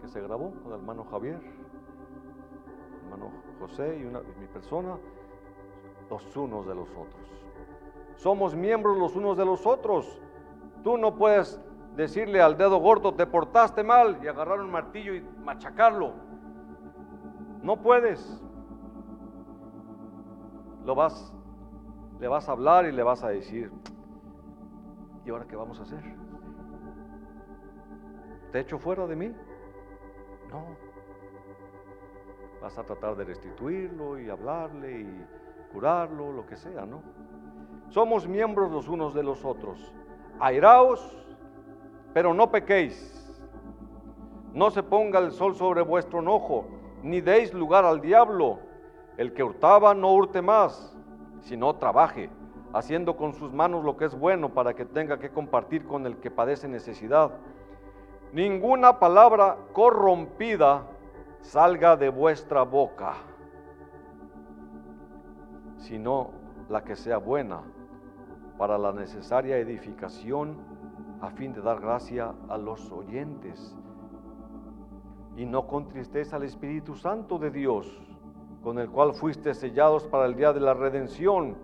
que 0.00 0.08
se 0.08 0.20
grabó 0.20 0.50
con 0.62 0.72
el 0.72 0.80
hermano 0.80 1.04
Javier, 1.04 1.36
el 1.36 3.02
hermano 3.04 3.30
José 3.60 3.98
y, 4.00 4.04
una, 4.04 4.20
y 4.20 4.40
mi 4.40 4.46
persona? 4.48 4.98
Los 6.10 6.36
unos 6.36 6.66
de 6.66 6.74
los 6.74 6.90
otros. 6.90 7.46
Somos 8.16 8.54
miembros 8.54 8.98
los 8.98 9.14
unos 9.14 9.36
de 9.36 9.44
los 9.44 9.64
otros. 9.66 10.20
Tú 10.82 10.98
no 10.98 11.14
puedes 11.14 11.60
decirle 11.96 12.40
al 12.40 12.56
dedo 12.56 12.78
gordo, 12.78 13.14
te 13.14 13.26
portaste 13.26 13.82
mal 13.82 14.18
y 14.22 14.28
agarrar 14.28 14.60
un 14.60 14.70
martillo 14.70 15.14
y 15.14 15.22
machacarlo. 15.44 16.14
No 17.62 17.80
puedes 17.80 18.42
lo 20.84 20.94
vas, 20.94 21.32
le 22.18 22.28
vas 22.28 22.48
a 22.48 22.52
hablar 22.52 22.86
y 22.86 22.92
le 22.92 23.02
vas 23.02 23.22
a 23.22 23.28
decir, 23.28 23.70
¿y 25.24 25.30
ahora 25.30 25.46
qué 25.46 25.56
vamos 25.56 25.78
a 25.78 25.82
hacer? 25.82 26.02
¿Te 28.50 28.60
echo 28.60 28.78
fuera 28.78 29.06
de 29.06 29.16
mí? 29.16 29.34
No. 30.50 30.76
Vas 32.60 32.78
a 32.78 32.84
tratar 32.84 33.16
de 33.16 33.24
restituirlo 33.24 34.18
y 34.18 34.28
hablarle 34.28 35.00
y 35.00 35.26
curarlo, 35.72 36.32
lo 36.32 36.46
que 36.46 36.56
sea, 36.56 36.84
¿no? 36.84 37.02
Somos 37.88 38.28
miembros 38.28 38.70
los 38.70 38.88
unos 38.88 39.14
de 39.14 39.22
los 39.22 39.44
otros. 39.44 39.92
Airaos, 40.42 41.16
pero 42.12 42.34
no 42.34 42.50
pequéis. 42.50 43.08
No 44.52 44.72
se 44.72 44.82
ponga 44.82 45.20
el 45.20 45.30
sol 45.30 45.54
sobre 45.54 45.82
vuestro 45.82 46.18
enojo, 46.18 46.66
ni 47.04 47.20
deis 47.20 47.54
lugar 47.54 47.84
al 47.84 48.00
diablo 48.00 48.58
el 49.18 49.34
que 49.34 49.44
hurtaba 49.44 49.94
no 49.94 50.12
hurte 50.12 50.42
más, 50.42 50.98
sino 51.42 51.76
trabaje, 51.76 52.28
haciendo 52.72 53.16
con 53.16 53.34
sus 53.34 53.52
manos 53.52 53.84
lo 53.84 53.96
que 53.96 54.06
es 54.06 54.18
bueno 54.18 54.48
para 54.48 54.74
que 54.74 54.84
tenga 54.84 55.20
que 55.20 55.30
compartir 55.30 55.86
con 55.86 56.06
el 56.06 56.16
que 56.16 56.32
padece 56.32 56.66
necesidad. 56.66 57.30
Ninguna 58.32 58.98
palabra 58.98 59.58
corrompida 59.72 60.88
salga 61.40 61.96
de 61.96 62.08
vuestra 62.08 62.64
boca, 62.64 63.14
sino 65.76 66.32
la 66.68 66.82
que 66.82 66.96
sea 66.96 67.18
buena 67.18 67.62
para 68.58 68.78
la 68.78 68.92
necesaria 68.92 69.58
edificación 69.58 70.56
a 71.20 71.30
fin 71.30 71.52
de 71.52 71.60
dar 71.60 71.80
gracia 71.80 72.34
a 72.48 72.58
los 72.58 72.90
oyentes. 72.90 73.76
Y 75.36 75.46
no 75.46 75.66
con 75.66 75.88
tristeza 75.88 76.36
al 76.36 76.42
Espíritu 76.42 76.94
Santo 76.94 77.38
de 77.38 77.50
Dios 77.50 78.02
con 78.62 78.78
el 78.78 78.88
cual 78.88 79.12
fuiste 79.12 79.54
sellados 79.54 80.06
para 80.06 80.26
el 80.26 80.36
día 80.36 80.52
de 80.52 80.60
la 80.60 80.74
redención. 80.74 81.56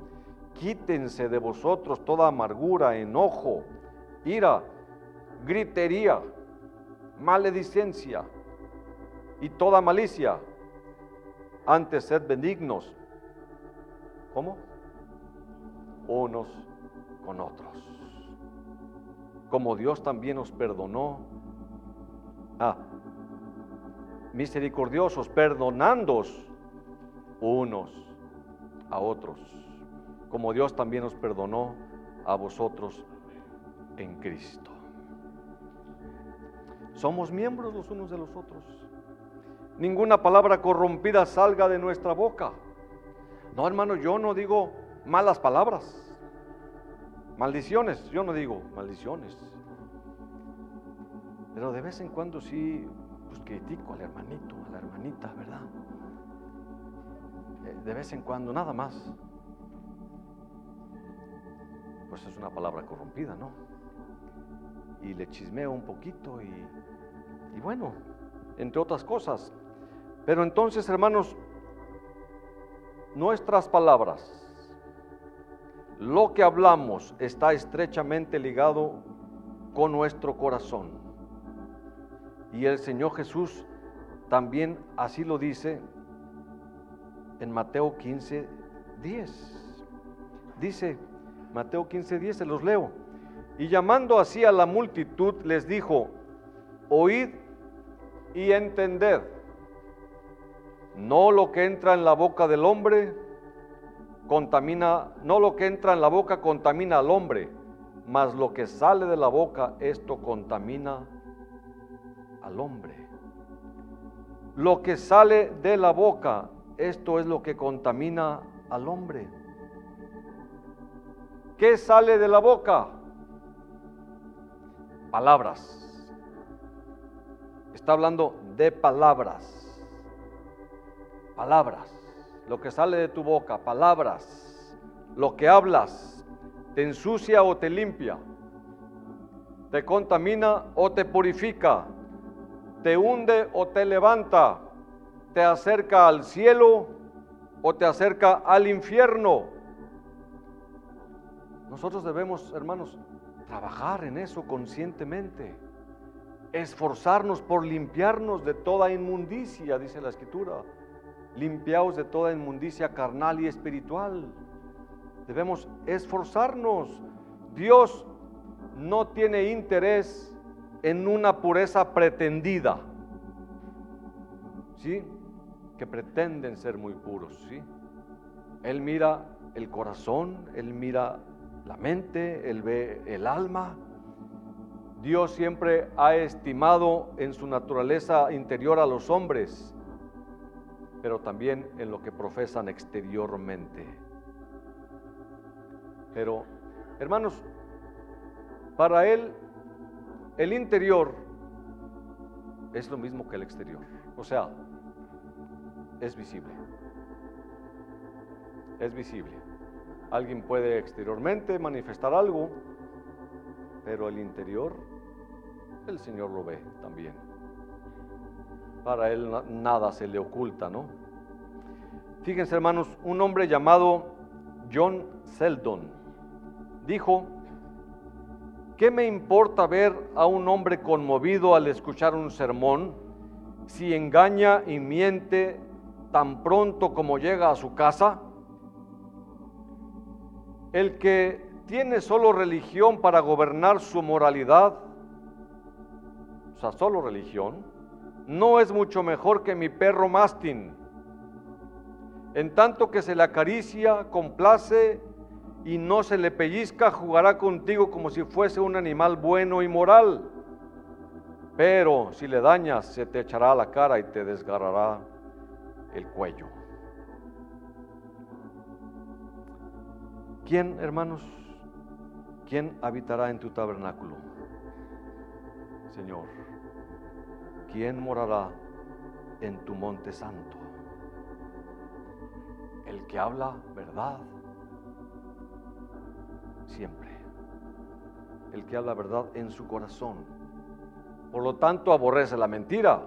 Quítense 0.54 1.28
de 1.28 1.38
vosotros 1.38 2.04
toda 2.04 2.26
amargura, 2.26 2.96
enojo, 2.96 3.62
ira, 4.24 4.62
gritería, 5.46 6.20
maledicencia 7.20 8.24
y 9.40 9.48
toda 9.50 9.80
malicia. 9.80 10.38
Antes 11.64 12.04
sed 12.04 12.26
benignos. 12.26 12.92
¿Cómo? 14.34 14.56
Unos 16.08 16.48
con 17.28 17.40
otros. 17.40 17.68
Como 19.50 19.76
Dios 19.76 20.02
también 20.02 20.38
os 20.38 20.50
perdonó. 20.50 21.18
Ah, 22.58 22.74
misericordiosos, 24.32 25.28
perdonándos 25.28 26.48
unos 27.42 27.90
a 28.88 28.98
otros, 28.98 29.38
como 30.30 30.54
Dios 30.54 30.74
también 30.74 31.02
nos 31.04 31.14
perdonó 31.14 31.74
a 32.24 32.34
vosotros 32.34 33.04
en 33.98 34.14
Cristo. 34.20 34.70
Somos 36.94 37.30
miembros 37.30 37.74
los 37.74 37.90
unos 37.90 38.08
de 38.08 38.16
los 38.16 38.30
otros. 38.34 38.64
Ninguna 39.76 40.22
palabra 40.22 40.62
corrompida 40.62 41.26
salga 41.26 41.68
de 41.68 41.78
nuestra 41.78 42.14
boca. 42.14 42.52
No, 43.54 43.66
hermano, 43.66 43.96
yo 43.96 44.18
no 44.18 44.32
digo 44.32 44.72
malas 45.04 45.38
palabras. 45.38 46.07
Maldiciones, 47.38 48.10
yo 48.10 48.24
no 48.24 48.32
digo 48.32 48.62
maldiciones. 48.74 49.38
Pero 51.54 51.72
de 51.72 51.80
vez 51.80 52.00
en 52.00 52.08
cuando 52.08 52.40
sí, 52.40 52.84
pues 53.28 53.40
critico 53.44 53.94
al 53.94 54.00
hermanito, 54.00 54.56
a 54.66 54.72
la 54.72 54.78
hermanita, 54.78 55.32
¿verdad? 55.36 55.60
de 57.84 57.94
vez 57.94 58.12
en 58.12 58.22
cuando, 58.22 58.52
nada 58.52 58.72
más, 58.72 59.14
pues 62.08 62.26
es 62.26 62.36
una 62.36 62.50
palabra 62.50 62.84
corrompida, 62.84 63.34
¿no? 63.34 63.50
Y 65.02 65.14
le 65.14 65.28
chismeo 65.28 65.70
un 65.70 65.82
poquito 65.82 66.42
y, 66.42 66.50
y 67.56 67.60
bueno, 67.60 67.92
entre 68.56 68.80
otras 68.80 69.04
cosas. 69.04 69.52
Pero 70.26 70.42
entonces, 70.42 70.88
hermanos, 70.88 71.36
nuestras 73.14 73.68
palabras, 73.68 74.47
lo 75.98 76.32
que 76.32 76.42
hablamos 76.42 77.14
está 77.18 77.52
estrechamente 77.52 78.38
ligado 78.38 78.94
con 79.74 79.92
nuestro 79.92 80.36
corazón. 80.36 80.90
Y 82.52 82.66
el 82.66 82.78
Señor 82.78 83.14
Jesús 83.16 83.64
también 84.28 84.78
así 84.96 85.24
lo 85.24 85.38
dice 85.38 85.80
en 87.40 87.50
Mateo 87.50 87.96
15, 87.96 88.48
10. 89.02 89.84
Dice, 90.60 90.98
Mateo 91.52 91.88
15, 91.88 92.18
10, 92.18 92.36
se 92.36 92.44
los 92.44 92.62
leo. 92.62 92.90
Y 93.58 93.68
llamando 93.68 94.18
así 94.18 94.44
a 94.44 94.52
la 94.52 94.66
multitud, 94.66 95.34
les 95.44 95.66
dijo, 95.66 96.10
oíd 96.88 97.30
y 98.34 98.52
entended. 98.52 99.22
No 100.96 101.30
lo 101.32 101.52
que 101.52 101.64
entra 101.64 101.94
en 101.94 102.04
la 102.04 102.12
boca 102.12 102.48
del 102.48 102.64
hombre 102.64 103.27
contamina, 104.28 105.08
no 105.24 105.40
lo 105.40 105.56
que 105.56 105.66
entra 105.66 105.94
en 105.94 106.00
la 106.00 106.08
boca 106.08 106.40
contamina 106.40 106.98
al 106.98 107.10
hombre, 107.10 107.50
mas 108.06 108.34
lo 108.34 108.52
que 108.52 108.66
sale 108.66 109.06
de 109.06 109.16
la 109.16 109.28
boca, 109.28 109.74
esto 109.80 110.18
contamina 110.18 111.08
al 112.42 112.60
hombre. 112.60 112.94
Lo 114.54 114.82
que 114.82 114.96
sale 114.96 115.50
de 115.62 115.76
la 115.76 115.92
boca, 115.92 116.50
esto 116.76 117.18
es 117.18 117.26
lo 117.26 117.42
que 117.42 117.56
contamina 117.56 118.40
al 118.70 118.86
hombre. 118.86 119.28
¿Qué 121.56 121.76
sale 121.76 122.18
de 122.18 122.28
la 122.28 122.38
boca? 122.38 122.88
Palabras. 125.10 125.74
Está 127.74 127.92
hablando 127.92 128.34
de 128.56 128.70
palabras. 128.70 129.82
Palabras. 131.34 131.97
Lo 132.48 132.60
que 132.60 132.70
sale 132.70 132.96
de 132.96 133.08
tu 133.08 133.22
boca, 133.22 133.58
palabras. 133.58 134.74
Lo 135.16 135.36
que 135.36 135.48
hablas, 135.48 136.24
te 136.74 136.82
ensucia 136.82 137.42
o 137.42 137.56
te 137.56 137.68
limpia. 137.68 138.18
Te 139.70 139.84
contamina 139.84 140.64
o 140.74 140.92
te 140.92 141.04
purifica. 141.04 141.86
Te 142.82 142.96
hunde 142.96 143.48
o 143.52 143.68
te 143.68 143.84
levanta. 143.84 144.60
Te 145.34 145.42
acerca 145.42 146.08
al 146.08 146.24
cielo 146.24 146.88
o 147.62 147.74
te 147.74 147.84
acerca 147.84 148.42
al 148.44 148.66
infierno. 148.66 149.44
Nosotros 151.68 152.02
debemos, 152.02 152.52
hermanos, 152.54 152.98
trabajar 153.46 154.04
en 154.04 154.18
eso 154.18 154.44
conscientemente, 154.46 155.54
esforzarnos 156.52 157.42
por 157.42 157.64
limpiarnos 157.64 158.44
de 158.44 158.54
toda 158.54 158.90
inmundicia, 158.90 159.78
dice 159.78 160.00
la 160.00 160.08
escritura, 160.08 160.62
limpiaos 161.36 161.96
de 161.96 162.04
toda 162.04 162.32
inmundicia 162.32 162.94
carnal 162.94 163.40
y 163.40 163.46
espiritual. 163.46 164.26
Debemos 165.26 165.68
esforzarnos. 165.86 167.02
Dios 167.54 168.06
no 168.76 169.08
tiene 169.08 169.50
interés 169.50 170.34
en 170.82 171.06
una 171.08 171.38
pureza 171.38 171.92
pretendida, 171.92 172.80
¿sí? 174.76 175.02
Que 175.76 175.86
pretenden 175.86 176.56
ser 176.56 176.78
muy 176.78 176.94
puros, 176.94 177.34
¿sí? 177.48 177.60
Él 178.62 178.80
mira 178.80 179.24
el 179.54 179.70
corazón, 179.70 180.48
Él 180.54 180.72
mira 180.72 181.18
la 181.66 181.76
mente, 181.76 182.48
Él 182.50 182.62
ve 182.62 183.02
el 183.06 183.26
alma. 183.26 183.76
Dios 185.02 185.32
siempre 185.32 185.88
ha 185.96 186.16
estimado 186.16 187.10
en 187.18 187.32
su 187.34 187.46
naturaleza 187.46 188.32
interior 188.32 188.78
a 188.78 188.86
los 188.86 189.10
hombres, 189.10 189.74
pero 191.02 191.20
también 191.20 191.68
en 191.78 191.90
lo 191.90 192.02
que 192.02 192.12
profesan 192.12 192.68
exteriormente. 192.68 193.86
Pero, 196.14 196.44
hermanos, 196.98 197.40
para 198.76 199.06
Él 199.06 199.32
el 200.38 200.52
interior 200.52 201.14
es 202.72 202.88
lo 202.90 202.96
mismo 202.96 203.28
que 203.28 203.36
el 203.36 203.42
exterior. 203.42 203.80
O 204.16 204.22
sea, 204.22 204.48
es 206.00 206.16
visible. 206.16 206.52
Es 208.78 208.94
visible. 208.94 209.32
Alguien 210.10 210.42
puede 210.42 210.78
exteriormente 210.78 211.58
manifestar 211.58 212.14
algo, 212.14 212.50
pero 213.84 214.08
el 214.08 214.18
interior, 214.18 214.76
el 215.88 215.98
Señor 215.98 216.30
lo 216.30 216.44
ve 216.44 216.58
también. 216.80 217.27
Para 218.88 219.12
Él 219.12 219.30
nada 219.50 219.92
se 219.92 220.08
le 220.08 220.18
oculta, 220.18 220.70
¿no? 220.70 220.86
Fíjense 222.22 222.54
hermanos, 222.54 222.88
un 223.04 223.20
hombre 223.20 223.46
llamado 223.46 224.06
John 224.72 225.04
Seldon 225.24 225.90
dijo, 226.86 227.26
¿qué 228.78 228.90
me 228.90 229.04
importa 229.04 229.66
ver 229.66 229.94
a 230.14 230.24
un 230.24 230.48
hombre 230.48 230.80
conmovido 230.80 231.54
al 231.54 231.66
escuchar 231.66 232.14
un 232.14 232.30
sermón 232.30 232.94
si 233.66 233.92
engaña 233.92 234.62
y 234.66 234.80
miente 234.80 235.60
tan 236.10 236.42
pronto 236.42 236.94
como 236.94 237.18
llega 237.18 237.50
a 237.50 237.56
su 237.56 237.74
casa? 237.74 238.22
El 240.72 240.96
que 240.96 241.46
tiene 241.66 242.00
solo 242.00 242.32
religión 242.32 243.02
para 243.02 243.20
gobernar 243.20 243.80
su 243.80 244.00
moralidad, 244.00 244.78
o 246.56 246.58
sea, 246.58 246.72
solo 246.72 247.02
religión, 247.02 247.76
no 248.28 248.60
es 248.60 248.70
mucho 248.70 249.02
mejor 249.02 249.42
que 249.42 249.54
mi 249.54 249.70
perro 249.70 250.06
mastín. 250.06 250.76
En 252.34 252.54
tanto 252.54 252.90
que 252.90 253.00
se 253.00 253.16
le 253.16 253.22
acaricia, 253.22 254.04
complace 254.10 255.00
y 255.64 255.78
no 255.78 256.02
se 256.02 256.18
le 256.18 256.30
pellizca, 256.30 256.90
jugará 256.90 257.38
contigo 257.38 257.90
como 257.90 258.10
si 258.10 258.24
fuese 258.24 258.60
un 258.60 258.76
animal 258.76 259.16
bueno 259.16 259.62
y 259.62 259.68
moral. 259.68 260.30
Pero 261.56 262.12
si 262.12 262.28
le 262.28 262.42
dañas, 262.42 262.84
se 262.86 263.06
te 263.06 263.20
echará 263.20 263.52
a 263.52 263.54
la 263.54 263.70
cara 263.70 263.98
y 263.98 264.04
te 264.04 264.22
desgarrará 264.22 265.00
el 265.94 266.06
cuello. 266.08 266.46
¿Quién, 270.44 270.78
hermanos? 270.80 271.22
¿Quién 272.46 272.76
habitará 272.82 273.30
en 273.30 273.38
tu 273.38 273.48
tabernáculo? 273.50 274.16
Señor, 275.90 276.37
¿quién 277.72 278.00
morará 278.00 278.50
en 279.40 279.58
tu 279.64 279.74
monte 279.74 280.12
santo? 280.12 280.56
El 282.86 283.06
que 283.06 283.18
habla 283.18 283.54
verdad 283.74 284.18
siempre. 286.66 287.08
El 288.52 288.64
que 288.64 288.76
habla 288.76 288.94
verdad 288.94 289.26
en 289.34 289.50
su 289.50 289.66
corazón. 289.66 290.24
Por 291.30 291.42
lo 291.42 291.56
tanto, 291.56 291.92
aborrece 291.92 292.36
la 292.36 292.48
mentira. 292.48 293.02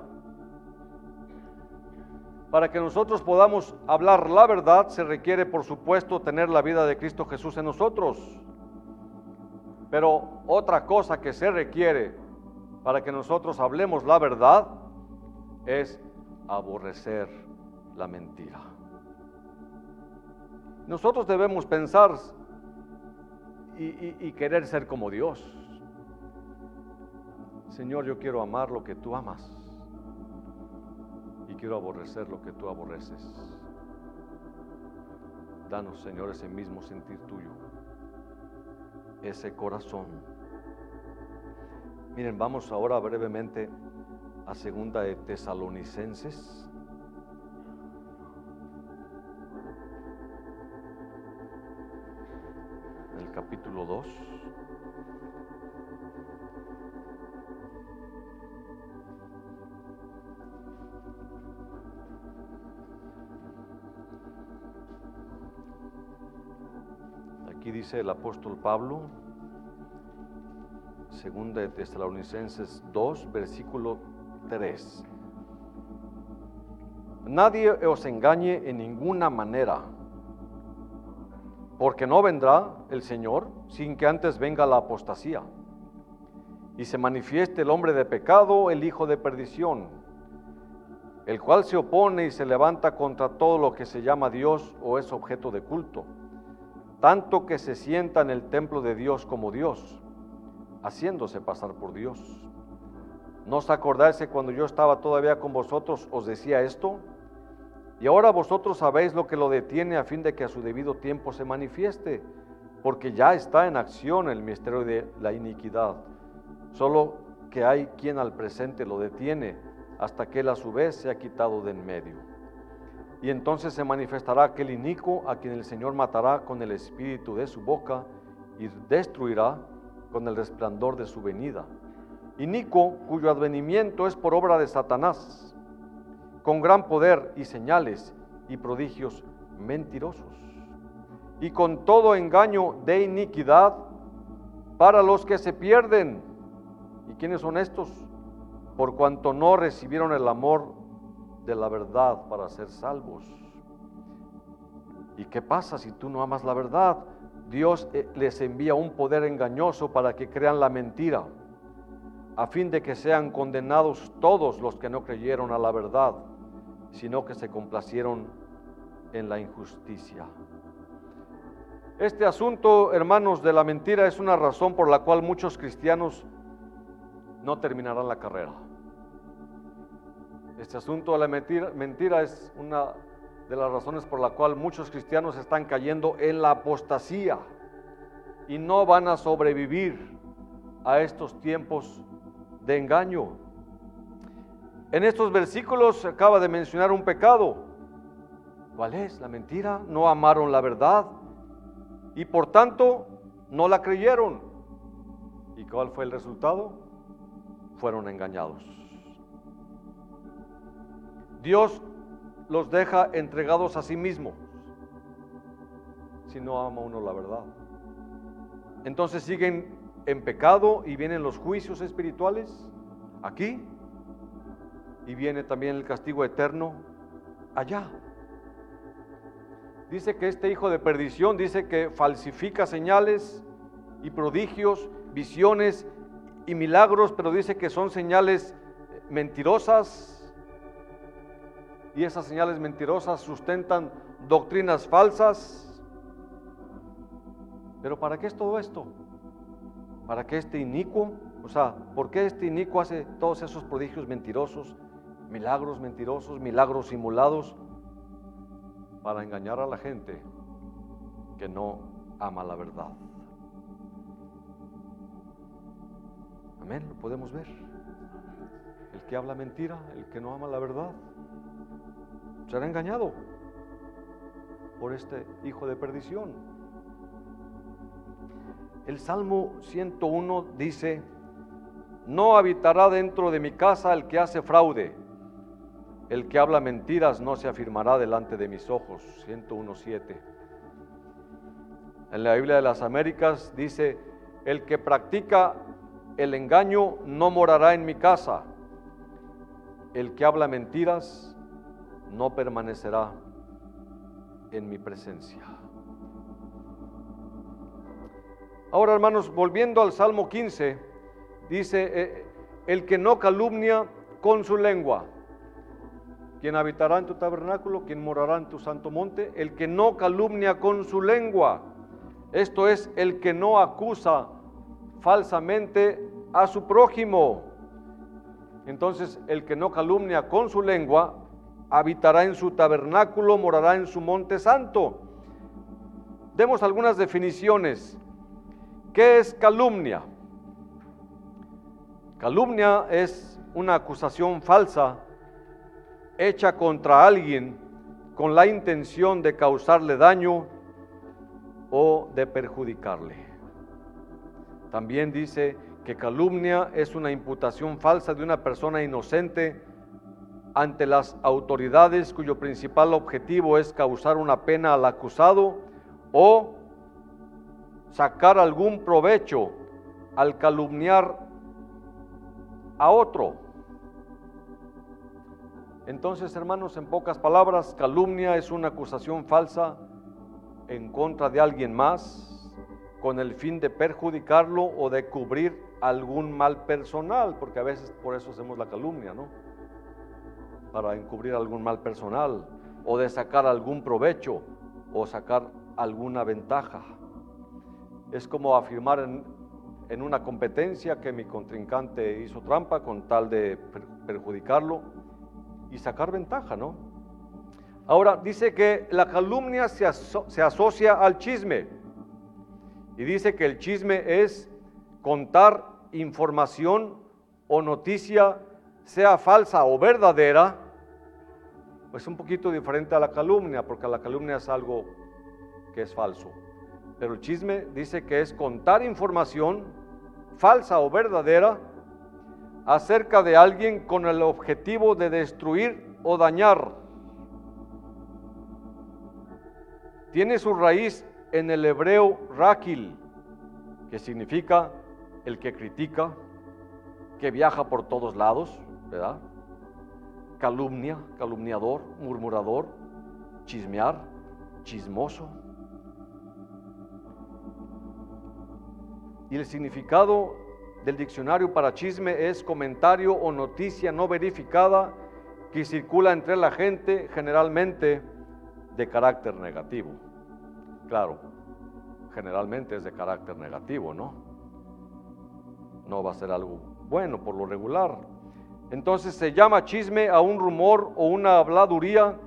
Para 2.51 2.70
que 2.70 2.80
nosotros 2.80 3.22
podamos 3.22 3.76
hablar 3.88 4.30
la 4.30 4.45
verdad 4.45 4.89
se 4.89 5.03
requiere, 5.03 5.45
por 5.45 5.64
supuesto, 5.64 6.22
tener 6.22 6.49
la 6.49 6.62
vida 6.62 6.86
de 6.86 6.97
Cristo 6.97 7.26
Jesús 7.26 7.57
en 7.57 7.66
nosotros. 7.66 8.39
Pero 9.89 10.41
otra 10.47 10.86
cosa 10.86 11.20
que 11.20 11.34
se 11.34 11.49
requiere 11.49 12.20
para 12.84 13.03
que 13.03 13.11
nosotros 13.11 13.59
hablemos 13.59 14.03
la 14.03 14.19
verdad 14.19 14.67
es 15.65 15.99
aborrecer 16.47 17.29
la 17.95 18.07
mentira. 18.07 18.59
Nosotros 20.88 21.27
debemos 21.27 21.65
pensar 21.65 22.15
y, 23.77 24.32
querer 24.34 24.65
ser 24.65 24.88
como 24.88 25.09
Dios. 25.09 25.57
Señor, 27.69 28.05
yo 28.05 28.19
quiero 28.19 28.41
amar 28.41 28.69
lo 28.69 28.84
que 28.84 28.95
tú 28.95 29.15
amas 29.15 29.49
y 31.47 31.55
quiero 31.55 31.77
aborrecer 31.77 32.27
lo 32.29 32.41
que 32.41 32.51
tú 32.51 32.67
aborreces. 32.67 33.34
Danos, 35.69 36.01
Señor, 36.01 36.29
ese 36.32 36.49
mismo 36.49 36.82
sentir 36.82 37.17
tuyo, 37.19 37.49
ese 39.23 39.55
corazón. 39.55 40.07
Miren, 42.16 42.38
vamos 42.38 42.72
ahora 42.72 42.99
brevemente 42.99 43.70
a 44.45 44.53
segunda 44.53 45.01
de 45.01 45.16
Tesalonicenses. 45.16 46.70
El 53.18 53.32
capítulo 53.32 53.86
2. 53.86 54.07
dice 67.72 67.99
el 67.99 68.09
apóstol 68.09 68.57
Pablo, 68.57 69.09
segunda 71.22 71.61
de 71.61 71.67
Tesalonicenses 71.67 72.84
2, 72.91 73.32
versículo 73.32 73.99
interés. 74.41 75.03
Nadie 77.28 77.69
os 77.86 78.03
engañe 78.07 78.67
en 78.67 78.80
ninguna 78.80 79.30
manera, 79.30 79.84
porque 81.78 82.07
no 82.07 82.24
vendrá 82.24 82.72
el 82.89 83.03
Señor 83.03 83.49
sin 83.67 83.97
que 83.97 84.07
antes 84.07 84.39
venga 84.39 84.65
la 84.65 84.78
apostasía 84.78 85.43
y 86.76 86.86
se 86.86 86.97
manifieste 86.97 87.61
el 87.61 87.69
hombre 87.69 87.93
de 87.93 88.05
pecado, 88.05 88.72
el 88.72 88.84
hijo 88.84 89.05
de 89.05 89.17
perdición, 89.17 89.89
el 91.28 91.39
cual 91.39 91.65
se 91.65 91.78
opone 91.78 92.26
y 92.26 92.32
se 92.32 92.47
levanta 92.47 92.95
contra 92.95 93.30
todo 93.30 93.59
lo 93.59 93.74
que 93.74 93.86
se 93.86 94.01
llama 94.01 94.32
Dios 94.32 94.76
o 94.82 94.97
es 94.97 95.13
objeto 95.13 95.51
de 95.51 95.61
culto, 95.61 96.03
tanto 96.99 97.45
que 97.45 97.59
se 97.59 97.76
sienta 97.76 98.22
en 98.22 98.32
el 98.32 98.49
templo 98.49 98.82
de 98.82 98.95
Dios 98.95 99.28
como 99.28 99.51
Dios, 99.51 100.01
haciéndose 100.84 101.41
pasar 101.41 101.73
por 101.73 101.93
Dios. 101.93 102.19
¿No 103.45 103.57
os 103.57 103.69
acordáis 103.69 104.17
que 104.17 104.27
cuando 104.27 104.51
yo 104.51 104.65
estaba 104.65 104.99
todavía 104.99 105.39
con 105.39 105.53
vosotros 105.53 106.07
os 106.11 106.25
decía 106.25 106.61
esto? 106.61 106.99
Y 107.99 108.07
ahora 108.07 108.32
vosotros 108.32 108.77
sabéis 108.77 109.13
lo 109.13 109.27
que 109.27 109.36
lo 109.36 109.49
detiene 109.49 109.97
a 109.97 110.03
fin 110.03 110.23
de 110.23 110.34
que 110.34 110.43
a 110.43 110.47
su 110.47 110.61
debido 110.61 110.95
tiempo 110.95 111.34
se 111.34 111.45
manifieste, 111.45 112.21
porque 112.82 113.13
ya 113.13 113.34
está 113.34 113.67
en 113.67 113.77
acción 113.77 114.29
el 114.29 114.41
misterio 114.41 114.84
de 114.84 115.11
la 115.19 115.34
iniquidad 115.34 115.97
solo 116.73 117.15
que 117.49 117.63
hay 117.63 117.88
quien 117.97 118.17
al 118.17 118.34
presente 118.34 118.86
lo 118.86 118.99
detiene 118.99 119.55
hasta 119.99 120.25
que 120.27 120.39
él 120.39 120.49
a 120.49 120.55
su 120.55 120.71
vez 120.71 120.95
se 120.95 121.09
ha 121.09 121.17
quitado 121.17 121.61
de 121.61 121.71
en 121.71 121.86
medio. 121.86 122.15
Y 123.21 123.29
entonces 123.29 123.73
se 123.73 123.84
manifestará 123.84 124.43
aquel 124.45 124.71
inico 124.71 125.23
a 125.29 125.36
quien 125.36 125.53
el 125.53 125.63
Señor 125.63 125.93
matará 125.93 126.41
con 126.41 126.61
el 126.61 126.71
espíritu 126.71 127.36
de 127.36 127.45
su 127.45 127.61
boca 127.61 128.03
y 128.57 128.67
destruirá 128.89 129.59
con 130.12 130.28
el 130.28 130.36
resplandor 130.36 130.97
de 130.97 131.05
su 131.05 131.22
venida. 131.22 131.66
Inico 132.38 132.97
cuyo 133.07 133.30
advenimiento 133.30 134.07
es 134.07 134.16
por 134.16 134.34
obra 134.34 134.57
de 134.57 134.68
Satanás, 134.68 135.55
con 136.43 136.62
gran 136.62 136.88
poder 136.88 137.34
y 137.36 137.45
señales 137.45 138.14
y 138.49 138.57
prodigios 138.57 139.24
mentirosos, 139.59 140.26
y 141.39 141.51
con 141.51 141.86
todo 141.86 142.16
engaño 142.16 142.76
de 142.86 143.03
iniquidad 143.03 143.76
para 144.78 145.03
los 145.03 145.26
que 145.26 145.38
se 145.38 145.53
pierden 145.53 146.32
¿Y 147.12 147.14
quiénes 147.16 147.41
son 147.41 147.57
estos? 147.57 147.89
Por 148.78 148.95
cuanto 148.95 149.34
no 149.34 149.57
recibieron 149.57 150.14
el 150.14 150.28
amor 150.28 150.74
de 151.45 151.55
la 151.55 151.68
verdad 151.68 152.22
para 152.30 152.47
ser 152.49 152.70
salvos. 152.70 153.26
¿Y 155.18 155.26
qué 155.26 155.41
pasa 155.41 155.78
si 155.78 155.91
tú 155.91 156.09
no 156.09 156.22
amas 156.22 156.43
la 156.43 156.53
verdad? 156.53 156.97
Dios 157.52 157.88
eh, 157.93 158.08
les 158.16 158.39
envía 158.41 158.74
un 158.74 158.91
poder 158.91 159.24
engañoso 159.26 159.91
para 159.91 160.16
que 160.16 160.30
crean 160.30 160.60
la 160.60 160.70
mentira, 160.70 161.26
a 162.38 162.47
fin 162.47 162.72
de 162.72 162.82
que 162.82 162.95
sean 162.95 163.30
condenados 163.30 164.12
todos 164.22 164.60
los 164.62 164.78
que 164.78 164.89
no 164.89 165.04
creyeron 165.04 165.52
a 165.52 165.60
la 165.60 165.72
verdad, 165.72 166.16
sino 166.91 167.26
que 167.26 167.36
se 167.36 167.49
complacieron 167.49 168.26
en 169.14 169.28
la 169.28 169.39
injusticia. 169.39 170.26
Este 171.99 172.26
asunto, 172.26 172.93
hermanos, 172.93 173.43
de 173.43 173.54
la 173.54 173.64
mentira 173.64 174.08
es 174.08 174.18
una 174.18 174.36
razón 174.36 174.74
por 174.74 174.89
la 174.89 174.99
cual 174.99 175.22
muchos 175.22 175.58
cristianos 175.58 176.26
no 177.43 177.60
terminarán 177.60 178.08
la 178.08 178.16
carrera. 178.16 178.54
Este 180.60 180.78
asunto 180.78 181.12
de 181.14 181.20
la 181.20 181.28
mentira, 181.28 182.22
es 182.22 182.52
una 182.58 182.93
de 183.52 183.58
las 183.58 183.70
razones 183.70 184.06
por 184.06 184.22
la 184.22 184.30
cual 184.30 184.56
muchos 184.56 184.89
cristianos 184.89 185.36
están 185.36 185.66
cayendo 185.66 186.16
en 186.20 186.41
la 186.41 186.52
apostasía 186.52 187.38
y 188.47 188.58
no 188.58 188.86
van 188.86 189.10
a 189.10 189.18
sobrevivir 189.18 190.18
a 190.86 191.02
estos 191.02 191.38
tiempos 191.41 192.02
de 192.62 192.78
engaño. 192.78 193.34
En 194.93 195.04
estos 195.04 195.34
versículos 195.34 195.97
se 195.97 196.08
acaba 196.08 196.39
de 196.39 196.47
mencionar 196.47 196.93
un 196.93 197.04
pecado. 197.04 197.58
¿Cuál 198.78 198.93
es? 198.93 199.20
La 199.20 199.28
mentira. 199.28 199.82
No 199.86 200.08
amaron 200.08 200.49
la 200.49 200.62
verdad 200.62 201.08
y 202.16 202.24
por 202.24 202.47
tanto 202.47 203.06
no 203.49 203.68
la 203.68 203.82
creyeron. 203.82 204.39
¿Y 205.58 205.66
cuál 205.66 205.89
fue 205.89 206.06
el 206.06 206.12
resultado? 206.12 206.80
fueron 207.80 208.08
engañados. 208.08 208.64
Dios 211.41 211.82
los 212.52 212.70
deja 212.70 213.10
entregados 213.14 213.78
a 213.78 213.82
sí 213.82 213.95
mismos 213.95 214.34
si 216.28 216.41
no 216.41 216.60
ama 216.60 216.82
uno 216.82 216.99
la 216.99 217.14
verdad. 217.14 217.45
Entonces 218.84 219.24
siguen 219.24 219.74
en 220.06 220.22
pecado 220.22 220.84
y 220.86 220.97
vienen 220.97 221.24
los 221.24 221.38
juicios 221.38 221.80
espirituales 221.80 222.70
aquí 223.22 223.64
y 225.08 225.16
viene 225.16 225.45
también 225.45 225.78
el 225.78 225.86
castigo 225.86 226.26
eterno 226.26 226.74
allá. 227.56 227.89
Dice 229.89 230.18
que 230.18 230.28
este 230.28 230.52
hijo 230.52 230.70
de 230.70 230.78
perdición 230.78 231.38
dice 231.38 231.70
que 231.70 231.89
falsifica 231.89 232.66
señales 232.66 233.41
y 234.04 234.10
prodigios, 234.10 234.89
visiones 235.14 235.88
y 236.45 236.56
milagros, 236.56 237.14
pero 237.14 237.32
dice 237.32 237.56
que 237.56 237.70
son 237.70 237.89
señales 237.91 238.54
mentirosas. 239.10 240.20
Y 241.96 242.04
esas 242.04 242.26
señales 242.26 242.60
mentirosas 242.60 243.22
sustentan 243.22 243.92
doctrinas 244.28 244.88
falsas. 244.88 245.68
Pero 247.82 248.00
¿para 248.00 248.18
qué 248.18 248.28
es 248.28 248.36
todo 248.36 248.60
esto? 248.60 248.86
¿Para 250.08 250.26
qué 250.26 250.38
este 250.38 250.60
inicuo? 250.60 251.14
O 251.44 251.50
sea, 251.50 251.76
¿por 251.96 252.10
qué 252.12 252.26
este 252.26 252.46
inicuo 252.46 252.82
hace 252.82 253.06
todos 253.20 253.42
esos 253.42 253.64
prodigios 253.64 254.08
mentirosos, 254.08 254.76
milagros 255.30 255.80
mentirosos, 255.80 256.39
milagros 256.39 256.88
simulados? 256.88 257.56
Para 259.04 259.24
engañar 259.24 259.60
a 259.60 259.66
la 259.66 259.78
gente 259.78 260.22
que 261.38 261.50
no 261.50 261.80
ama 262.20 262.44
la 262.44 262.56
verdad. 262.56 262.89
Amén, 266.62 266.88
lo 266.88 266.96
podemos 266.96 267.34
ver. 267.34 267.48
El 268.94 269.02
que 269.10 269.16
habla 269.16 269.34
mentira, 269.34 269.80
el 269.98 270.06
que 270.06 270.22
no 270.22 270.34
ama 270.36 270.48
la 270.48 270.60
verdad, 270.60 270.92
será 272.52 272.66
engañado 272.66 273.14
por 274.78 274.93
este 274.93 275.26
hijo 275.45 275.68
de 275.68 275.78
perdición. 275.78 276.34
El 278.88 278.99
Salmo 278.99 279.54
101 279.62 280.47
dice, 280.58 281.02
no 282.08 282.36
habitará 282.36 282.89
dentro 282.89 283.32
de 283.32 283.39
mi 283.39 283.52
casa 283.52 283.93
el 283.93 284.08
que 284.08 284.20
hace 284.20 284.41
fraude, 284.41 284.93
el 286.10 286.28
que 286.28 286.39
habla 286.39 286.60
mentiras 286.60 287.22
no 287.22 287.38
se 287.38 287.47
afirmará 287.47 287.97
delante 287.97 288.36
de 288.36 288.49
mis 288.49 288.70
ojos. 288.70 289.02
101.7. 289.26 290.18
En 292.12 292.24
la 292.24 292.36
Biblia 292.36 292.58
de 292.58 292.62
las 292.64 292.82
Américas 292.82 293.56
dice, 293.56 293.97
el 294.43 294.66
que 294.66 294.78
practica 294.78 295.56
el 296.18 296.34
engaño 296.34 296.97
no 297.06 297.32
morará 297.32 297.74
en 297.74 297.86
mi 297.86 297.95
casa. 297.95 298.43
El 299.93 300.16
que 300.16 300.26
habla 300.26 300.49
mentiras 300.49 301.32
no 302.14 302.36
permanecerá 302.36 303.12
en 304.51 304.70
mi 304.70 304.78
presencia. 304.78 305.41
Ahora, 308.72 308.93
hermanos, 308.93 309.34
volviendo 309.34 309.82
al 309.82 309.91
Salmo 309.91 310.30
15, 310.30 310.78
dice, 311.49 311.91
eh, 311.93 312.26
el 312.68 312.86
que 312.86 312.97
no 312.97 313.20
calumnia 313.20 313.86
con 314.22 314.43
su 314.43 314.55
lengua, 314.57 315.05
quien 316.39 316.55
habitará 316.55 316.97
en 316.97 317.05
tu 317.05 317.16
tabernáculo, 317.16 317.84
quien 317.86 318.03
morará 318.03 318.38
en 318.38 318.47
tu 318.47 318.59
santo 318.59 318.89
monte, 318.89 319.32
el 319.36 319.55
que 319.55 319.68
no 319.68 319.97
calumnia 319.97 320.59
con 320.59 320.86
su 320.86 321.01
lengua, 321.01 321.62
esto 322.32 322.68
es, 322.68 322.89
el 322.95 323.20
que 323.20 323.34
no 323.34 323.59
acusa 323.59 324.28
falsamente 325.01 325.99
a 326.34 326.47
su 326.47 326.66
prójimo. 326.66 327.43
Entonces 328.66 329.20
el 329.28 329.43
que 329.43 329.55
no 329.55 329.72
calumnia 329.72 330.30
con 330.30 330.49
su 330.49 330.62
lengua 330.62 331.20
habitará 331.72 332.26
en 332.26 332.36
su 332.36 332.51
tabernáculo, 332.51 333.38
morará 333.38 333.76
en 333.76 333.88
su 333.88 334.01
monte 334.01 334.38
santo. 334.38 334.99
Demos 336.36 336.61
algunas 336.61 336.97
definiciones. 336.97 337.97
¿Qué 338.93 339.19
es 339.19 339.34
calumnia? 339.34 340.03
Calumnia 342.19 342.86
es 342.91 343.39
una 343.55 343.76
acusación 343.76 344.41
falsa 344.41 344.97
hecha 346.17 346.55
contra 346.55 347.07
alguien 347.07 347.57
con 348.15 348.36
la 348.36 348.45
intención 348.45 349.22
de 349.22 349.36
causarle 349.36 349.95
daño 349.95 350.45
o 351.72 352.09
de 352.13 352.28
perjudicarle. 352.28 353.15
También 354.72 355.11
dice 355.11 355.55
que 355.86 355.95
calumnia 355.95 356.69
es 356.76 356.95
una 356.95 357.11
imputación 357.11 357.80
falsa 357.80 358.13
de 358.13 358.24
una 358.24 358.43
persona 358.43 358.84
inocente 358.84 359.70
ante 360.54 360.86
las 360.86 361.18
autoridades 361.24 362.14
cuyo 362.14 362.39
principal 362.39 362.93
objetivo 362.93 363.58
es 363.58 363.74
causar 363.74 364.18
una 364.18 364.41
pena 364.41 364.74
al 364.74 364.86
acusado 364.86 365.60
o 366.12 366.56
sacar 367.91 368.38
algún 368.38 368.84
provecho 368.84 369.52
al 370.16 370.38
calumniar 370.38 371.20
a 372.78 372.89
otro. 372.89 373.36
Entonces, 375.88 376.36
hermanos, 376.36 376.78
en 376.78 376.86
pocas 376.86 377.18
palabras, 377.18 377.76
calumnia 377.78 378.36
es 378.38 378.52
una 378.52 378.70
acusación 378.70 379.26
falsa 379.26 379.78
en 380.68 380.91
contra 380.91 381.30
de 381.30 381.39
alguien 381.39 381.74
más 381.74 382.28
con 383.02 383.20
el 383.20 383.34
fin 383.34 383.60
de 383.60 383.70
perjudicarlo 383.70 384.64
o 384.64 384.89
de 384.89 385.08
cubrir 385.08 385.62
algún 385.82 386.32
mal 386.32 386.66
personal, 386.66 387.36
porque 387.39 387.60
a 387.60 387.64
veces 387.64 387.91
por 388.04 388.16
eso 388.16 388.30
hacemos 388.30 388.58
la 388.58 388.68
calumnia, 388.68 389.14
¿no? 389.14 389.28
Para 390.72 390.95
encubrir 390.95 391.34
algún 391.34 391.63
mal 391.63 391.80
personal 391.80 392.45
o 392.86 392.97
de 392.97 393.09
sacar 393.09 393.45
algún 393.45 393.84
provecho 393.84 394.41
o 394.93 395.05
sacar 395.05 395.51
alguna 395.78 396.24
ventaja. 396.24 396.82
Es 398.11 398.28
como 398.28 398.55
afirmar 398.55 398.99
en, 398.99 400.01
una 400.01 400.24
competencia 400.24 401.01
que 401.01 401.11
mi 401.11 401.26
contrincante 401.26 402.22
hizo 402.22 402.39
trampa 402.41 402.82
con 402.82 403.03
tal 403.03 403.30
de 403.30 403.57
perjudicarlo 404.05 404.82
y 405.69 405.78
sacar 405.78 406.11
ventaja, 406.11 406.55
¿no? 406.55 406.76
Ahora, 407.88 408.15
dice 408.15 408.53
que 408.53 408.88
la 408.91 409.07
calumnia 409.07 409.67
se, 409.67 409.91
se 409.91 410.41
asocia 410.41 410.93
al 410.93 411.17
chisme 411.17 411.67
y 412.97 413.03
dice 413.03 413.36
que 413.36 413.45
el 413.45 413.57
chisme 413.57 414.22
es 414.22 414.49
contar 415.01 415.65
información 415.91 416.95
o 417.47 417.61
noticia, 417.61 418.38
sea 418.84 419.17
falsa 419.17 419.65
o 419.65 419.77
verdadera, 419.77 420.55
pues 421.91 422.07
un 422.07 422.15
poquito 422.15 422.51
diferente 422.51 422.95
a 422.95 422.99
la 422.99 423.11
calumnia, 423.11 423.65
porque 423.65 423.88
la 423.88 423.99
calumnia 423.99 424.38
es 424.38 424.47
algo 424.49 424.86
que 425.73 425.82
es 425.82 425.93
falso. 425.93 426.32
Pero 426.99 427.13
el 427.13 427.19
chisme 427.19 427.65
dice 427.73 428.05
que 428.05 428.21
es 428.21 428.34
contar 428.34 428.84
información 428.84 429.65
falsa 430.38 430.79
o 430.79 430.89
verdadera, 430.89 431.59
acerca 432.65 433.23
de 433.23 433.36
alguien 433.36 433.86
con 433.86 434.05
el 434.05 434.21
objetivo 434.21 434.95
de 434.95 435.09
destruir 435.09 435.95
o 436.03 436.17
dañar. 436.17 436.75
Tiene 440.11 440.38
su 440.38 440.53
raíz 440.53 441.05
en 441.32 441.49
el 441.49 441.65
hebreo 441.65 442.19
rakil, 442.38 442.95
que 443.89 443.99
significa 443.99 444.71
el 445.25 445.39
que 445.39 445.53
critica, 445.53 446.13
que 447.19 447.32
viaja 447.32 447.69
por 447.69 447.88
todos 447.88 448.15
lados, 448.15 448.59
¿verdad? 448.92 449.20
Calumnia, 450.38 450.98
calumniador, 451.18 451.82
murmurador, 452.00 452.68
chismear, 453.46 454.02
chismoso. 454.64 455.30
Y 459.30 459.38
el 459.38 459.46
significado 459.46 460.36
del 460.84 460.98
diccionario 460.98 461.54
para 461.54 461.74
chisme 461.74 462.28
es 462.28 462.44
comentario 462.44 463.14
o 463.14 463.32
noticia 463.32 463.92
no 463.92 464.08
verificada 464.08 464.94
que 465.52 465.64
circula 465.64 466.12
entre 466.12 466.36
la 466.36 466.52
gente 466.52 467.08
generalmente 467.14 468.02
de 468.76 468.89
carácter 468.89 469.36
negativo. 469.36 469.92
Claro, 470.89 471.20
generalmente 472.14 472.76
es 472.76 472.84
de 472.84 472.92
carácter 472.92 473.38
negativo, 473.38 473.94
¿no? 473.94 474.14
No 475.88 476.04
va 476.04 476.12
a 476.12 476.16
ser 476.16 476.32
algo 476.32 476.60
bueno 476.89 477.24
por 477.24 477.36
lo 477.36 477.46
regular. 477.46 478.11
Entonces 478.72 479.13
se 479.15 479.34
llama 479.34 479.65
chisme 479.65 480.07
a 480.07 480.22
un 480.22 480.39
rumor 480.39 480.93
o 480.95 481.07
una 481.07 481.38
habladuría 481.38 482.17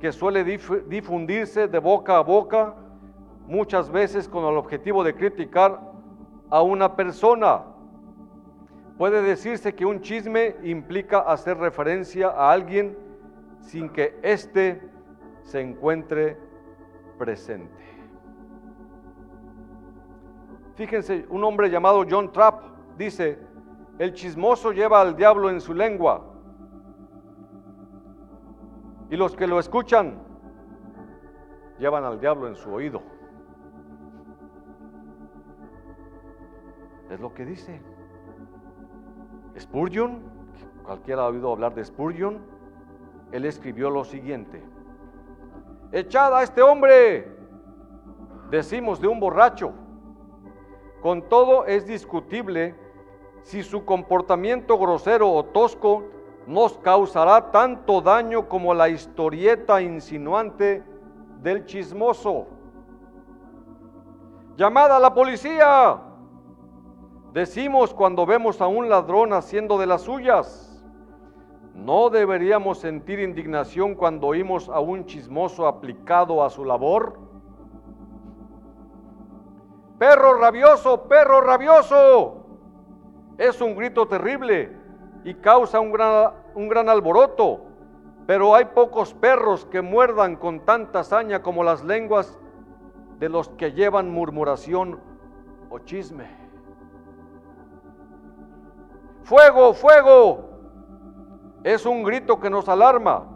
que 0.00 0.10
suele 0.10 0.44
difundirse 0.44 1.68
de 1.68 1.78
boca 1.78 2.18
a 2.18 2.20
boca, 2.20 2.74
muchas 3.46 3.90
veces 3.90 4.28
con 4.28 4.44
el 4.44 4.56
objetivo 4.56 5.04
de 5.04 5.14
criticar 5.14 5.80
a 6.50 6.62
una 6.62 6.96
persona. 6.96 7.62
Puede 8.98 9.22
decirse 9.22 9.74
que 9.74 9.86
un 9.86 10.00
chisme 10.00 10.56
implica 10.64 11.20
hacer 11.20 11.58
referencia 11.58 12.28
a 12.28 12.50
alguien 12.50 12.98
sin 13.60 13.88
que 13.88 14.18
éste 14.22 14.82
se 15.42 15.60
encuentre 15.60 16.36
presente. 17.18 17.84
Fíjense, 20.74 21.24
un 21.28 21.44
hombre 21.44 21.70
llamado 21.70 22.04
John 22.08 22.32
Trapp 22.32 22.62
dice, 22.98 23.38
el 23.98 24.12
chismoso 24.12 24.72
lleva 24.72 25.00
al 25.00 25.16
diablo 25.16 25.50
en 25.50 25.60
su 25.60 25.72
lengua 25.72 26.24
y 29.10 29.16
los 29.16 29.36
que 29.36 29.46
lo 29.46 29.60
escuchan 29.60 30.18
llevan 31.78 32.04
al 32.04 32.20
diablo 32.20 32.48
en 32.48 32.56
su 32.56 32.72
oído. 32.72 33.02
Es 37.10 37.20
lo 37.20 37.32
que 37.32 37.44
dice. 37.44 37.80
Spurgeon, 39.58 40.20
cualquiera 40.82 41.22
ha 41.22 41.28
oído 41.28 41.52
hablar 41.52 41.74
de 41.74 41.84
Spurgeon, 41.84 42.40
él 43.30 43.44
escribió 43.44 43.90
lo 43.90 44.04
siguiente. 44.04 44.64
Echad 45.92 46.34
a 46.34 46.42
este 46.42 46.60
hombre, 46.60 47.28
decimos 48.50 49.00
de 49.00 49.06
un 49.06 49.20
borracho. 49.20 49.72
Con 51.00 51.28
todo 51.28 51.66
es 51.66 51.86
discutible 51.86 52.74
si 53.44 53.62
su 53.62 53.84
comportamiento 53.84 54.78
grosero 54.78 55.30
o 55.30 55.44
tosco 55.44 56.04
nos 56.46 56.78
causará 56.78 57.50
tanto 57.50 58.00
daño 58.00 58.48
como 58.48 58.72
la 58.72 58.88
historieta 58.88 59.82
insinuante 59.82 60.82
del 61.42 61.66
chismoso. 61.66 62.46
Llamada 64.56 64.96
a 64.96 65.00
la 65.00 65.12
policía. 65.12 66.00
Decimos 67.32 67.92
cuando 67.92 68.24
vemos 68.24 68.62
a 68.62 68.66
un 68.66 68.88
ladrón 68.88 69.34
haciendo 69.34 69.76
de 69.76 69.86
las 69.86 70.02
suyas. 70.02 70.82
¿No 71.74 72.08
deberíamos 72.08 72.78
sentir 72.78 73.18
indignación 73.18 73.94
cuando 73.94 74.28
oímos 74.28 74.70
a 74.70 74.80
un 74.80 75.04
chismoso 75.04 75.66
aplicado 75.66 76.42
a 76.42 76.48
su 76.48 76.64
labor? 76.64 77.18
Perro 79.98 80.38
rabioso, 80.38 81.02
perro 81.02 81.42
rabioso. 81.42 82.43
Es 83.38 83.60
un 83.60 83.74
grito 83.74 84.06
terrible 84.06 84.70
y 85.24 85.34
causa 85.34 85.80
un 85.80 85.90
gran, 85.90 86.32
un 86.54 86.68
gran 86.68 86.88
alboroto, 86.88 87.62
pero 88.26 88.54
hay 88.54 88.66
pocos 88.66 89.12
perros 89.14 89.66
que 89.66 89.82
muerdan 89.82 90.36
con 90.36 90.60
tanta 90.60 91.00
hazaña 91.00 91.42
como 91.42 91.64
las 91.64 91.82
lenguas 91.84 92.38
de 93.18 93.28
los 93.28 93.48
que 93.50 93.72
llevan 93.72 94.10
murmuración 94.10 95.00
o 95.68 95.78
chisme. 95.80 96.26
Fuego, 99.24 99.74
fuego. 99.74 100.50
Es 101.64 101.86
un 101.86 102.02
grito 102.02 102.38
que 102.38 102.50
nos 102.50 102.68
alarma, 102.68 103.26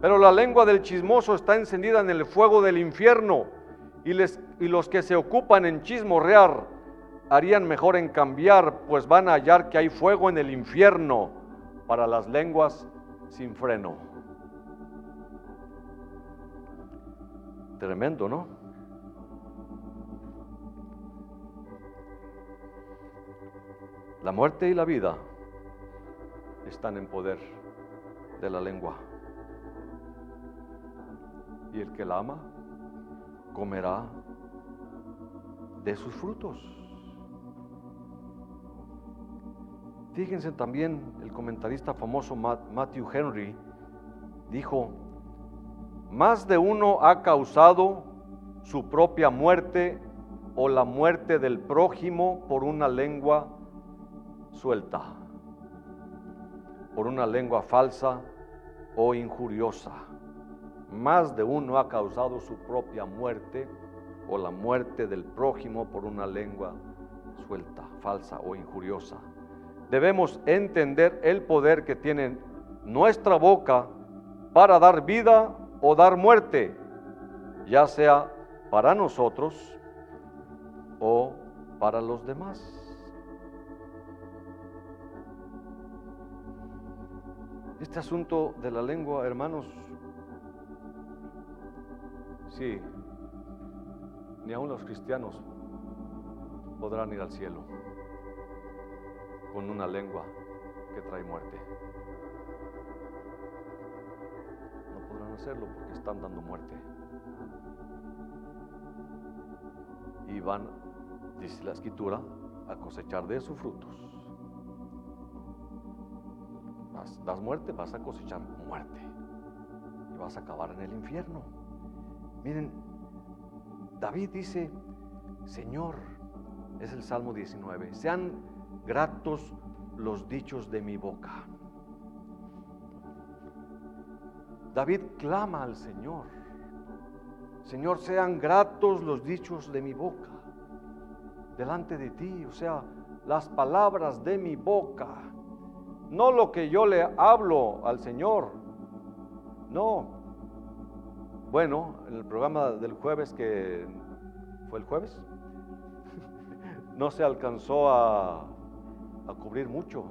pero 0.00 0.18
la 0.18 0.30
lengua 0.30 0.64
del 0.64 0.82
chismoso 0.82 1.34
está 1.34 1.56
encendida 1.56 2.00
en 2.00 2.08
el 2.10 2.24
fuego 2.24 2.62
del 2.62 2.78
infierno 2.78 3.46
y, 4.04 4.12
y 4.12 4.68
los 4.68 4.88
que 4.88 5.02
se 5.02 5.16
ocupan 5.16 5.66
en 5.66 5.82
chismorrear 5.82 6.75
harían 7.30 7.66
mejor 7.66 7.96
en 7.96 8.08
cambiar, 8.08 8.80
pues 8.88 9.06
van 9.06 9.28
a 9.28 9.32
hallar 9.32 9.68
que 9.68 9.78
hay 9.78 9.88
fuego 9.88 10.28
en 10.28 10.38
el 10.38 10.50
infierno 10.50 11.30
para 11.86 12.06
las 12.06 12.28
lenguas 12.28 12.86
sin 13.28 13.54
freno. 13.54 13.96
Tremendo, 17.78 18.28
¿no? 18.28 18.46
La 24.22 24.32
muerte 24.32 24.68
y 24.68 24.74
la 24.74 24.84
vida 24.84 25.16
están 26.66 26.96
en 26.96 27.06
poder 27.06 27.38
de 28.40 28.50
la 28.50 28.60
lengua. 28.60 28.96
Y 31.72 31.80
el 31.80 31.92
que 31.92 32.04
la 32.04 32.18
ama 32.18 32.38
comerá 33.52 34.04
de 35.84 35.94
sus 35.94 36.12
frutos. 36.14 36.75
Fíjense 40.16 40.50
también, 40.50 41.00
el 41.22 41.32
comentarista 41.32 41.94
famoso 41.94 42.34
Matthew 42.34 43.06
Henry 43.12 43.54
dijo, 44.50 44.90
más 46.10 46.48
de 46.48 46.58
uno 46.58 47.04
ha 47.04 47.22
causado 47.22 48.02
su 48.62 48.88
propia 48.88 49.30
muerte 49.30 50.00
o 50.56 50.68
la 50.68 50.84
muerte 50.84 51.38
del 51.38 51.60
prójimo 51.60 52.40
por 52.48 52.64
una 52.64 52.88
lengua 52.88 53.46
suelta 54.50 55.16
por 56.96 57.06
una 57.06 57.26
lengua 57.26 57.60
falsa 57.60 58.22
o 58.96 59.14
injuriosa. 59.14 59.92
Más 60.90 61.36
de 61.36 61.42
uno 61.42 61.76
ha 61.76 61.90
causado 61.90 62.40
su 62.40 62.54
propia 62.60 63.04
muerte 63.04 63.68
o 64.30 64.38
la 64.38 64.50
muerte 64.50 65.06
del 65.06 65.22
prójimo 65.22 65.84
por 65.90 66.06
una 66.06 66.26
lengua 66.26 66.72
suelta, 67.46 67.86
falsa 68.00 68.40
o 68.40 68.56
injuriosa. 68.56 69.18
Debemos 69.90 70.40
entender 70.46 71.20
el 71.22 71.42
poder 71.42 71.84
que 71.84 71.94
tiene 71.94 72.38
nuestra 72.84 73.36
boca 73.36 73.86
para 74.52 74.78
dar 74.78 75.04
vida 75.04 75.54
o 75.80 75.94
dar 75.94 76.16
muerte, 76.16 76.76
ya 77.66 77.86
sea 77.86 78.32
para 78.70 78.94
nosotros 78.94 79.76
o 80.98 81.32
para 81.78 82.00
los 82.00 82.26
demás. 82.26 82.72
Este 87.80 87.98
asunto 87.98 88.54
de 88.62 88.70
la 88.70 88.82
lengua, 88.82 89.26
hermanos, 89.26 89.66
sí, 92.48 92.80
ni 94.44 94.52
aun 94.52 94.68
los 94.68 94.82
cristianos 94.84 95.40
podrán 96.80 97.12
ir 97.12 97.20
al 97.20 97.30
cielo 97.30 97.64
con 99.56 99.70
una 99.70 99.86
lengua 99.86 100.22
que 100.94 101.00
trae 101.00 101.24
muerte. 101.24 101.58
No 104.92 105.08
podrán 105.08 105.32
hacerlo 105.32 105.66
porque 105.74 105.94
están 105.94 106.20
dando 106.20 106.42
muerte. 106.42 106.76
Y 110.28 110.40
van, 110.40 110.68
dice 111.40 111.64
la 111.64 111.72
escritura, 111.72 112.20
a 112.68 112.76
cosechar 112.76 113.26
de 113.26 113.40
sus 113.40 113.58
frutos. 113.58 113.96
das 117.24 117.40
muerte, 117.40 117.72
vas 117.72 117.94
a 117.94 117.98
cosechar 118.00 118.42
muerte. 118.68 119.00
Y 120.14 120.18
vas 120.18 120.36
a 120.36 120.40
acabar 120.40 120.72
en 120.72 120.82
el 120.82 120.92
infierno. 120.92 121.40
Miren, 122.44 122.70
David 124.00 124.28
dice, 124.34 124.70
Señor, 125.46 125.94
es 126.78 126.92
el 126.92 127.02
Salmo 127.02 127.32
19, 127.32 127.94
sean 127.94 128.54
gratos 128.86 129.52
los 129.96 130.28
dichos 130.28 130.70
de 130.70 130.80
mi 130.80 130.96
boca. 130.96 131.44
David 134.74 135.00
clama 135.18 135.62
al 135.62 135.74
Señor, 135.74 136.26
Señor, 137.64 137.98
sean 137.98 138.38
gratos 138.38 139.02
los 139.02 139.24
dichos 139.24 139.72
de 139.72 139.82
mi 139.82 139.92
boca 139.92 140.28
delante 141.56 141.96
de 141.96 142.10
ti, 142.10 142.44
o 142.44 142.52
sea, 142.52 142.82
las 143.26 143.48
palabras 143.48 144.22
de 144.22 144.38
mi 144.38 144.56
boca, 144.56 145.08
no 146.10 146.30
lo 146.30 146.52
que 146.52 146.68
yo 146.68 146.86
le 146.86 147.08
hablo 147.16 147.86
al 147.86 147.98
Señor, 147.98 148.52
no. 149.70 150.14
Bueno, 151.50 151.96
en 152.08 152.16
el 152.16 152.24
programa 152.24 152.72
del 152.72 152.92
jueves 152.92 153.32
que 153.32 153.86
fue 154.68 154.78
el 154.78 154.84
jueves, 154.84 155.18
no 156.96 157.10
se 157.10 157.24
alcanzó 157.24 157.88
a, 157.90 158.44
a 159.28 159.34
cubrir 159.34 159.68
mucho. 159.68 160.04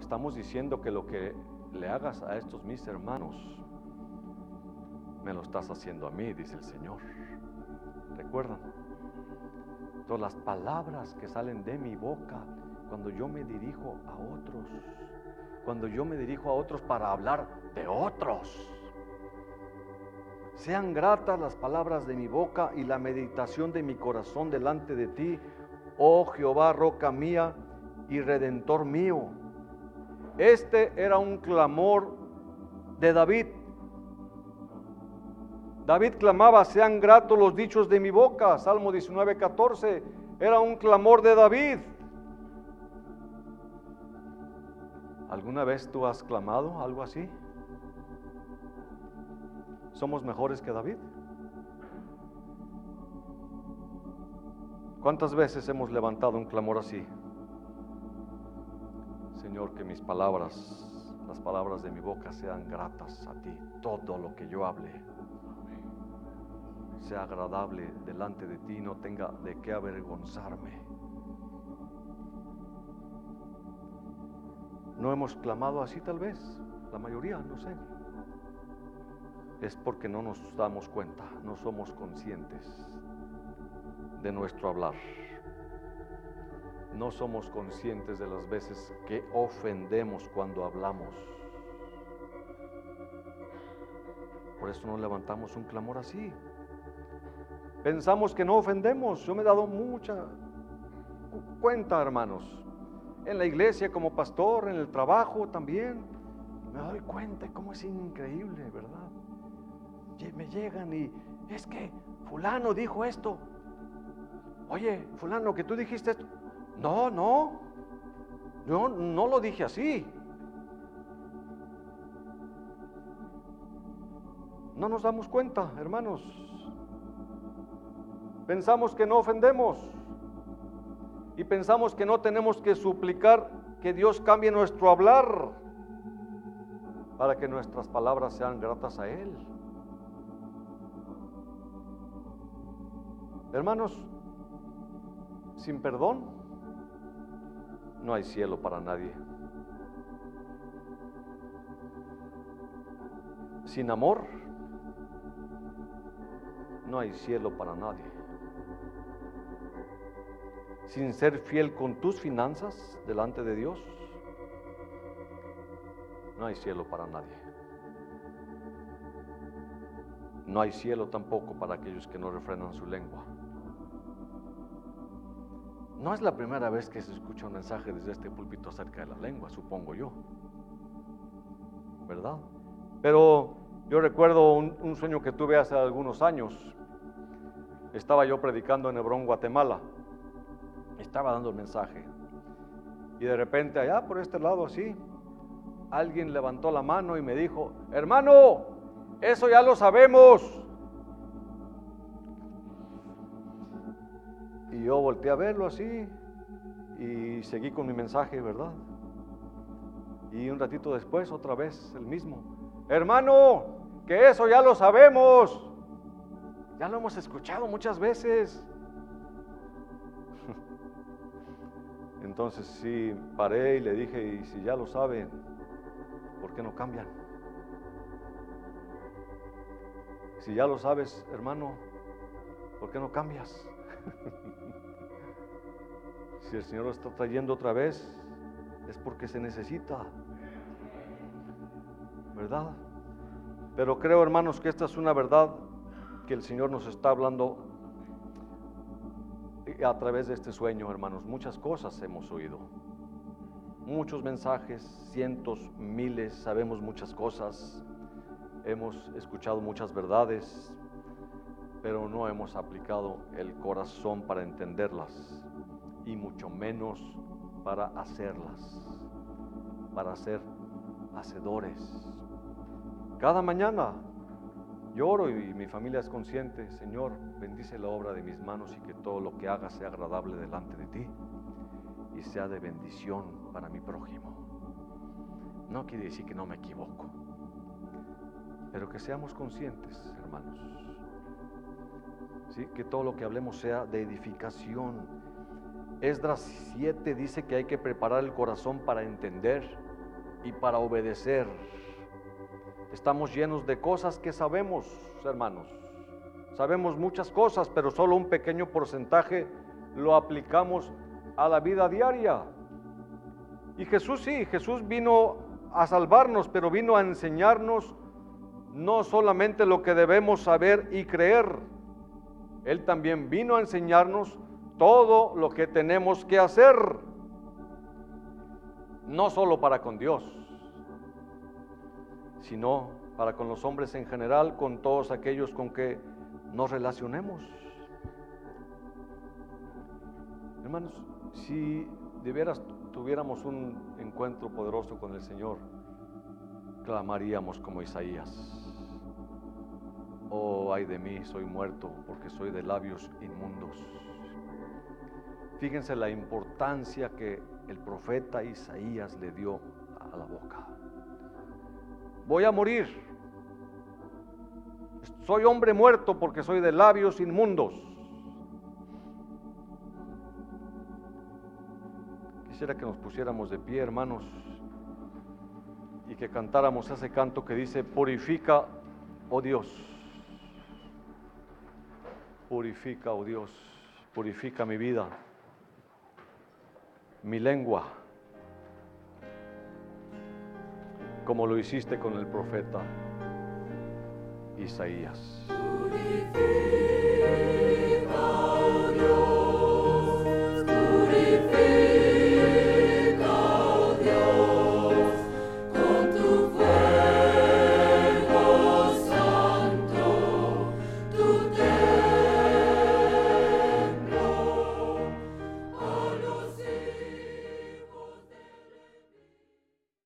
Estamos 0.00 0.34
diciendo 0.34 0.80
que 0.80 0.90
lo 0.90 1.06
que 1.06 1.34
le 1.72 1.88
hagas 1.88 2.22
a 2.22 2.36
estos 2.36 2.64
mis 2.64 2.86
hermanos, 2.86 3.36
me 5.24 5.32
lo 5.32 5.42
estás 5.42 5.70
haciendo 5.70 6.06
a 6.06 6.10
mí, 6.10 6.32
dice 6.32 6.56
el 6.56 6.64
Señor. 6.64 6.98
¿Recuerdan? 8.16 8.58
Todas 10.06 10.20
las 10.20 10.36
palabras 10.36 11.14
que 11.20 11.28
salen 11.28 11.62
de 11.64 11.78
mi 11.78 11.94
boca 11.94 12.44
cuando 12.88 13.10
yo 13.10 13.28
me 13.28 13.44
dirijo 13.44 13.96
a 14.08 14.14
otros, 14.14 14.66
cuando 15.64 15.86
yo 15.86 16.04
me 16.04 16.16
dirijo 16.16 16.50
a 16.50 16.54
otros 16.54 16.80
para 16.82 17.12
hablar 17.12 17.46
de 17.74 17.86
otros. 17.86 18.68
Sean 20.54 20.92
gratas 20.92 21.38
las 21.38 21.54
palabras 21.56 22.06
de 22.06 22.14
mi 22.14 22.26
boca 22.26 22.72
y 22.76 22.84
la 22.84 22.98
meditación 22.98 23.72
de 23.72 23.82
mi 23.82 23.94
corazón 23.94 24.50
delante 24.50 24.94
de 24.94 25.06
ti, 25.06 25.38
oh 26.02 26.24
Jehová, 26.24 26.72
roca 26.72 27.12
mía 27.12 27.54
y 28.08 28.22
redentor 28.22 28.86
mío. 28.86 29.28
Este 30.38 30.92
era 30.96 31.18
un 31.18 31.36
clamor 31.36 32.16
de 32.98 33.12
David. 33.12 33.46
David 35.84 36.14
clamaba, 36.18 36.64
sean 36.64 37.00
gratos 37.00 37.38
los 37.38 37.54
dichos 37.54 37.86
de 37.90 38.00
mi 38.00 38.10
boca. 38.10 38.56
Salmo 38.56 38.90
19, 38.90 39.36
14. 39.36 40.02
Era 40.40 40.58
un 40.58 40.76
clamor 40.76 41.20
de 41.20 41.34
David. 41.34 41.78
¿Alguna 45.28 45.64
vez 45.64 45.90
tú 45.92 46.06
has 46.06 46.22
clamado 46.22 46.80
algo 46.80 47.02
así? 47.02 47.28
¿Somos 49.92 50.24
mejores 50.24 50.62
que 50.62 50.72
David? 50.72 50.96
¿Cuántas 55.02 55.34
veces 55.34 55.66
hemos 55.70 55.90
levantado 55.90 56.36
un 56.36 56.44
clamor 56.44 56.76
así? 56.76 57.02
Señor, 59.36 59.74
que 59.74 59.82
mis 59.82 60.02
palabras, 60.02 61.16
las 61.26 61.40
palabras 61.40 61.82
de 61.82 61.90
mi 61.90 62.00
boca 62.00 62.30
sean 62.34 62.68
gratas 62.68 63.26
a 63.26 63.32
ti. 63.40 63.50
Todo 63.80 64.18
lo 64.18 64.36
que 64.36 64.46
yo 64.46 64.66
hable 64.66 64.92
sea 66.98 67.22
agradable 67.22 67.90
delante 68.04 68.46
de 68.46 68.58
ti, 68.58 68.78
no 68.78 68.96
tenga 68.96 69.28
de 69.42 69.58
qué 69.62 69.72
avergonzarme. 69.72 70.82
No 74.98 75.10
hemos 75.14 75.34
clamado 75.34 75.82
así 75.82 75.98
tal 76.02 76.18
vez, 76.18 76.38
la 76.92 76.98
mayoría, 76.98 77.38
no 77.38 77.56
sé. 77.56 77.74
Es 79.62 79.76
porque 79.76 80.10
no 80.10 80.20
nos 80.20 80.54
damos 80.56 80.90
cuenta, 80.90 81.24
no 81.42 81.56
somos 81.56 81.90
conscientes 81.92 82.99
de 84.22 84.32
nuestro 84.32 84.68
hablar. 84.68 84.94
No 86.96 87.10
somos 87.10 87.48
conscientes 87.48 88.18
de 88.18 88.26
las 88.26 88.48
veces 88.48 88.92
que 89.06 89.24
ofendemos 89.32 90.28
cuando 90.34 90.64
hablamos. 90.64 91.14
Por 94.58 94.68
eso 94.68 94.86
no 94.86 94.98
levantamos 94.98 95.56
un 95.56 95.64
clamor 95.64 95.98
así. 95.98 96.32
Pensamos 97.82 98.34
que 98.34 98.44
no 98.44 98.56
ofendemos. 98.56 99.24
Yo 99.24 99.34
me 99.34 99.42
he 99.42 99.44
dado 99.44 99.66
mucha 99.66 100.26
cuenta, 101.60 102.02
hermanos. 102.02 102.62
En 103.24 103.38
la 103.38 103.46
iglesia 103.46 103.90
como 103.90 104.14
pastor, 104.14 104.68
en 104.68 104.76
el 104.76 104.88
trabajo 104.88 105.48
también. 105.48 106.04
Me 106.74 106.80
doy 106.80 107.00
cuenta 107.00 107.48
cómo 107.52 107.72
es 107.72 107.82
increíble, 107.84 108.70
¿verdad? 108.70 109.08
Me 110.36 110.46
llegan 110.46 110.92
y 110.92 111.10
es 111.48 111.66
que 111.66 111.90
fulano 112.28 112.74
dijo 112.74 113.04
esto. 113.04 113.38
Oye, 114.70 115.04
fulano, 115.16 115.52
que 115.52 115.64
tú 115.64 115.74
dijiste 115.74 116.12
esto. 116.12 116.24
No, 116.80 117.10
no. 117.10 117.60
Yo 118.66 118.88
no 118.88 119.26
lo 119.26 119.40
dije 119.40 119.64
así. 119.64 120.06
No 124.76 124.88
nos 124.88 125.02
damos 125.02 125.28
cuenta, 125.28 125.72
hermanos. 125.78 126.22
Pensamos 128.46 128.94
que 128.94 129.06
no 129.06 129.18
ofendemos 129.18 129.90
y 131.36 131.44
pensamos 131.44 131.94
que 131.94 132.06
no 132.06 132.20
tenemos 132.20 132.62
que 132.62 132.74
suplicar 132.74 133.50
que 133.82 133.92
Dios 133.92 134.20
cambie 134.20 134.50
nuestro 134.50 134.90
hablar 134.90 135.52
para 137.18 137.36
que 137.36 137.48
nuestras 137.48 137.88
palabras 137.88 138.34
sean 138.34 138.60
gratas 138.60 138.98
a 138.98 139.08
Él. 139.08 139.36
Hermanos, 143.52 144.09
sin 145.60 145.82
perdón 145.82 146.24
no 148.02 148.14
hay 148.14 148.24
cielo 148.24 148.60
para 148.60 148.80
nadie. 148.80 149.12
Sin 153.64 153.90
amor 153.90 154.24
no 156.88 156.98
hay 156.98 157.12
cielo 157.12 157.56
para 157.56 157.76
nadie. 157.76 158.04
Sin 160.86 161.12
ser 161.12 161.38
fiel 161.40 161.74
con 161.74 162.00
tus 162.00 162.20
finanzas 162.20 162.98
delante 163.06 163.42
de 163.44 163.54
Dios, 163.54 163.78
no 166.38 166.46
hay 166.46 166.54
cielo 166.56 166.84
para 166.88 167.06
nadie. 167.06 167.36
No 170.46 170.62
hay 170.62 170.72
cielo 170.72 171.08
tampoco 171.08 171.52
para 171.52 171.74
aquellos 171.74 172.08
que 172.08 172.18
no 172.18 172.30
refrenan 172.30 172.72
su 172.72 172.86
lengua. 172.86 173.29
No 176.00 176.14
es 176.14 176.22
la 176.22 176.34
primera 176.34 176.70
vez 176.70 176.88
que 176.88 177.02
se 177.02 177.12
escucha 177.12 177.46
un 177.46 177.52
mensaje 177.52 177.92
desde 177.92 178.12
este 178.12 178.30
púlpito 178.30 178.70
acerca 178.70 179.04
de 179.04 179.08
la 179.08 179.18
lengua, 179.18 179.50
supongo 179.50 179.94
yo. 179.94 180.10
¿Verdad? 182.08 182.36
Pero 183.02 183.54
yo 183.90 184.00
recuerdo 184.00 184.54
un, 184.54 184.96
sueño 184.96 185.20
que 185.20 185.30
tuve 185.30 185.58
hace 185.58 185.76
algunos 185.76 186.22
años. 186.22 186.74
Estaba 187.92 188.24
yo 188.24 188.40
predicando 188.40 188.88
en 188.88 188.96
Hebrón, 188.96 189.26
Guatemala. 189.26 189.78
Estaba 190.98 191.32
dando 191.32 191.50
el 191.50 191.56
mensaje. 191.56 192.02
Y 193.18 193.26
de 193.26 193.36
repente 193.36 193.78
allá 193.78 194.06
por 194.06 194.18
este 194.18 194.38
lado 194.38 194.64
así, 194.64 194.96
alguien 195.90 196.32
levantó 196.32 196.70
la 196.70 196.80
mano 196.82 197.18
y 197.18 197.22
me 197.22 197.34
dijo, 197.34 197.72
hermano, 197.92 198.62
eso 199.20 199.50
ya 199.50 199.60
lo 199.60 199.76
sabemos. 199.76 200.59
Y 204.72 204.84
yo 204.84 205.00
volteé 205.00 205.30
a 205.30 205.34
verlo 205.34 205.66
así 205.66 206.08
y 206.98 207.42
seguí 207.42 207.70
con 207.70 207.86
mi 207.86 207.92
mensaje, 207.92 208.40
¿verdad? 208.40 208.72
Y 210.32 210.48
un 210.48 210.58
ratito 210.58 210.92
después, 210.94 211.30
otra 211.32 211.54
vez 211.54 211.92
el 211.96 212.06
mismo. 212.06 212.42
Hermano, 212.88 213.64
que 214.06 214.28
eso 214.28 214.46
ya 214.48 214.62
lo 214.62 214.74
sabemos. 214.74 215.66
Ya 216.78 216.88
lo 216.88 216.98
hemos 216.98 217.16
escuchado 217.16 217.66
muchas 217.66 217.98
veces. 217.98 218.64
Entonces 222.22 222.66
sí, 222.66 223.14
paré 223.36 223.76
y 223.76 223.80
le 223.80 223.92
dije, 223.92 224.22
y 224.34 224.44
si 224.44 224.62
ya 224.62 224.76
lo 224.76 224.86
saben, 224.86 225.28
¿por 226.40 226.54
qué 226.54 226.62
no 226.62 226.74
cambian? 226.74 227.06
Si 230.38 230.54
ya 230.54 230.66
lo 230.66 230.78
sabes, 230.78 231.26
hermano, 231.32 231.74
¿por 232.78 232.90
qué 232.90 232.98
no 232.98 233.12
cambias? 233.12 233.68
si 236.40 236.56
el 236.56 236.64
Señor 236.64 236.84
lo 236.84 236.90
está 236.90 237.10
trayendo 237.10 237.54
otra 237.54 237.72
vez, 237.72 238.14
es 238.88 238.98
porque 238.98 239.28
se 239.28 239.40
necesita. 239.40 240.04
¿Verdad? 242.34 242.70
Pero 243.76 243.98
creo, 243.98 244.22
hermanos, 244.22 244.60
que 244.60 244.68
esta 244.68 244.84
es 244.84 244.96
una 244.96 245.12
verdad 245.12 245.50
que 246.26 246.34
el 246.34 246.42
Señor 246.42 246.70
nos 246.70 246.86
está 246.86 247.10
hablando 247.10 247.70
a 249.84 249.98
través 249.98 250.28
de 250.28 250.34
este 250.34 250.52
sueño, 250.52 250.90
hermanos. 250.90 251.24
Muchas 251.24 251.58
cosas 251.58 252.00
hemos 252.02 252.30
oído. 252.30 252.58
Muchos 253.86 254.22
mensajes, 254.22 254.82
cientos, 255.12 255.70
miles, 255.78 256.34
sabemos 256.34 256.80
muchas 256.80 257.14
cosas. 257.14 257.84
Hemos 258.64 258.96
escuchado 259.16 259.60
muchas 259.60 259.92
verdades, 259.94 260.72
pero 261.82 262.08
no 262.08 262.28
hemos 262.28 262.56
aplicado 262.56 263.16
el 263.36 263.54
corazón 263.54 264.22
para 264.22 264.42
entenderlas 264.42 265.42
y 266.04 266.16
mucho 266.16 266.50
menos 266.50 267.00
para 267.64 267.86
hacerlas, 267.86 269.00
para 269.94 270.14
ser 270.16 270.40
hacedores. 271.14 272.06
Cada 273.18 273.42
mañana 273.42 273.94
lloro 274.94 275.28
y 275.28 275.54
mi 275.54 275.66
familia 275.66 276.00
es 276.00 276.08
consciente, 276.08 276.70
Señor, 276.70 277.12
bendice 277.38 277.78
la 277.78 277.88
obra 277.88 278.12
de 278.12 278.22
mis 278.22 278.38
manos 278.40 278.76
y 278.76 278.80
que 278.80 278.94
todo 278.94 279.20
lo 279.20 279.36
que 279.36 279.48
haga 279.48 279.70
sea 279.70 279.88
agradable 279.88 280.36
delante 280.36 280.76
de 280.76 280.86
ti 280.86 281.06
y 282.16 282.22
sea 282.22 282.48
de 282.48 282.58
bendición 282.58 283.52
para 283.52 283.68
mi 283.68 283.80
prójimo. 283.80 284.30
No 285.70 285.86
quiere 285.86 286.04
decir 286.04 286.26
que 286.26 286.34
no 286.34 286.46
me 286.46 286.56
equivoco, 286.56 287.10
pero 288.72 288.88
que 288.88 288.98
seamos 288.98 289.32
conscientes, 289.34 290.14
hermanos. 290.18 290.89
Que 292.74 292.82
todo 292.82 293.04
lo 293.04 293.16
que 293.16 293.24
hablemos 293.24 293.58
sea 293.58 293.86
de 293.86 294.02
edificación. 294.02 295.06
Esdras 296.00 296.40
7 296.74 297.14
dice 297.14 297.44
que 297.44 297.54
hay 297.54 297.64
que 297.64 297.78
preparar 297.78 298.24
el 298.24 298.32
corazón 298.32 298.80
para 298.80 299.02
entender 299.02 299.62
y 300.42 300.50
para 300.50 300.78
obedecer. 300.78 301.46
Estamos 302.92 303.32
llenos 303.32 303.66
de 303.66 303.80
cosas 303.80 304.18
que 304.18 304.32
sabemos, 304.32 304.86
hermanos. 305.24 305.68
Sabemos 306.54 306.98
muchas 306.98 307.30
cosas, 307.30 307.68
pero 307.68 307.92
solo 307.92 308.16
un 308.16 308.28
pequeño 308.28 308.66
porcentaje 308.66 309.46
lo 309.94 310.16
aplicamos 310.16 310.92
a 311.36 311.48
la 311.48 311.60
vida 311.60 311.88
diaria. 311.88 312.42
Y 313.78 313.84
Jesús 313.84 314.22
sí, 314.22 314.44
Jesús 314.46 314.86
vino 314.88 315.36
a 315.72 315.86
salvarnos, 315.86 316.48
pero 316.48 316.68
vino 316.68 316.96
a 316.96 317.00
enseñarnos 317.00 317.94
no 318.74 319.04
solamente 319.04 319.66
lo 319.66 319.82
que 319.82 319.94
debemos 319.94 320.42
saber 320.42 320.88
y 320.90 321.04
creer, 321.04 321.60
Él 322.64 322.84
también 322.84 323.30
vino 323.30 323.56
a 323.56 323.60
enseñarnos 323.60 324.38
todo 324.78 325.34
lo 325.36 325.50
que 325.50 325.66
tenemos 325.66 326.24
que 326.24 326.38
hacer, 326.38 326.74
no 329.06 329.30
solo 329.30 329.60
para 329.60 329.80
con 329.80 329.98
Dios, 329.98 330.24
sino 332.40 332.90
para 333.16 333.34
con 333.34 333.48
los 333.48 333.64
hombres 333.64 333.94
en 333.94 334.06
general, 334.06 334.56
con 334.56 334.78
todos 334.78 335.10
aquellos 335.10 335.52
con 335.52 335.70
que 335.70 335.98
nos 336.54 336.70
relacionemos. 336.70 337.42
Hermanos, 340.62 341.02
si 341.34 341.86
de 342.22 342.32
veras 342.32 342.62
tuviéramos 342.92 343.44
un 343.44 343.76
encuentro 343.98 344.48
poderoso 344.48 344.98
con 344.98 345.14
el 345.14 345.22
Señor, 345.22 345.58
clamaríamos 346.84 347.58
como 347.58 347.82
Isaías. 347.82 348.59
Oh, 350.30 350.72
ay 350.72 350.84
de 350.84 350.98
mí, 350.98 351.24
soy 351.24 351.44
muerto 351.44 351.90
porque 352.06 352.30
soy 352.30 352.50
de 352.50 352.62
labios 352.62 353.10
inmundos. 353.20 353.84
Fíjense 355.58 355.94
la 355.94 356.08
importancia 356.08 357.10
que 357.10 357.42
el 357.68 357.76
profeta 357.76 358.42
Isaías 358.42 359.18
le 359.20 359.32
dio 359.32 359.60
a 359.98 360.16
la 360.16 360.24
boca 360.24 360.70
voy 362.30 362.44
a 362.44 362.52
morir. 362.52 362.86
Soy 365.26 365.42
hombre 365.42 365.72
muerto 365.72 366.16
porque 366.16 366.44
soy 366.44 366.60
de 366.60 366.70
labios 366.70 367.20
inmundos. 367.20 367.74
Quisiera 372.48 372.76
que 372.76 372.86
nos 372.86 372.96
pusiéramos 372.98 373.50
de 373.50 373.58
pie, 373.58 373.80
hermanos, 373.80 374.24
y 376.08 376.14
que 376.14 376.28
cantáramos 376.28 376.88
ese 376.88 377.10
canto 377.10 377.44
que 377.44 377.54
dice, 377.54 377.82
purifica, 377.82 378.66
oh 379.28 379.42
Dios, 379.42 379.66
purifica, 382.50 383.12
oh 383.12 383.24
Dios, 383.24 383.48
purifica 384.12 384.66
mi 384.66 384.76
vida, 384.76 385.08
mi 387.22 387.38
lengua 387.38 387.84
como 391.24 391.46
lo 391.46 391.56
hiciste 391.56 391.96
con 392.00 392.18
el 392.18 392.26
profeta 392.26 392.82
Isaías. 394.58 395.46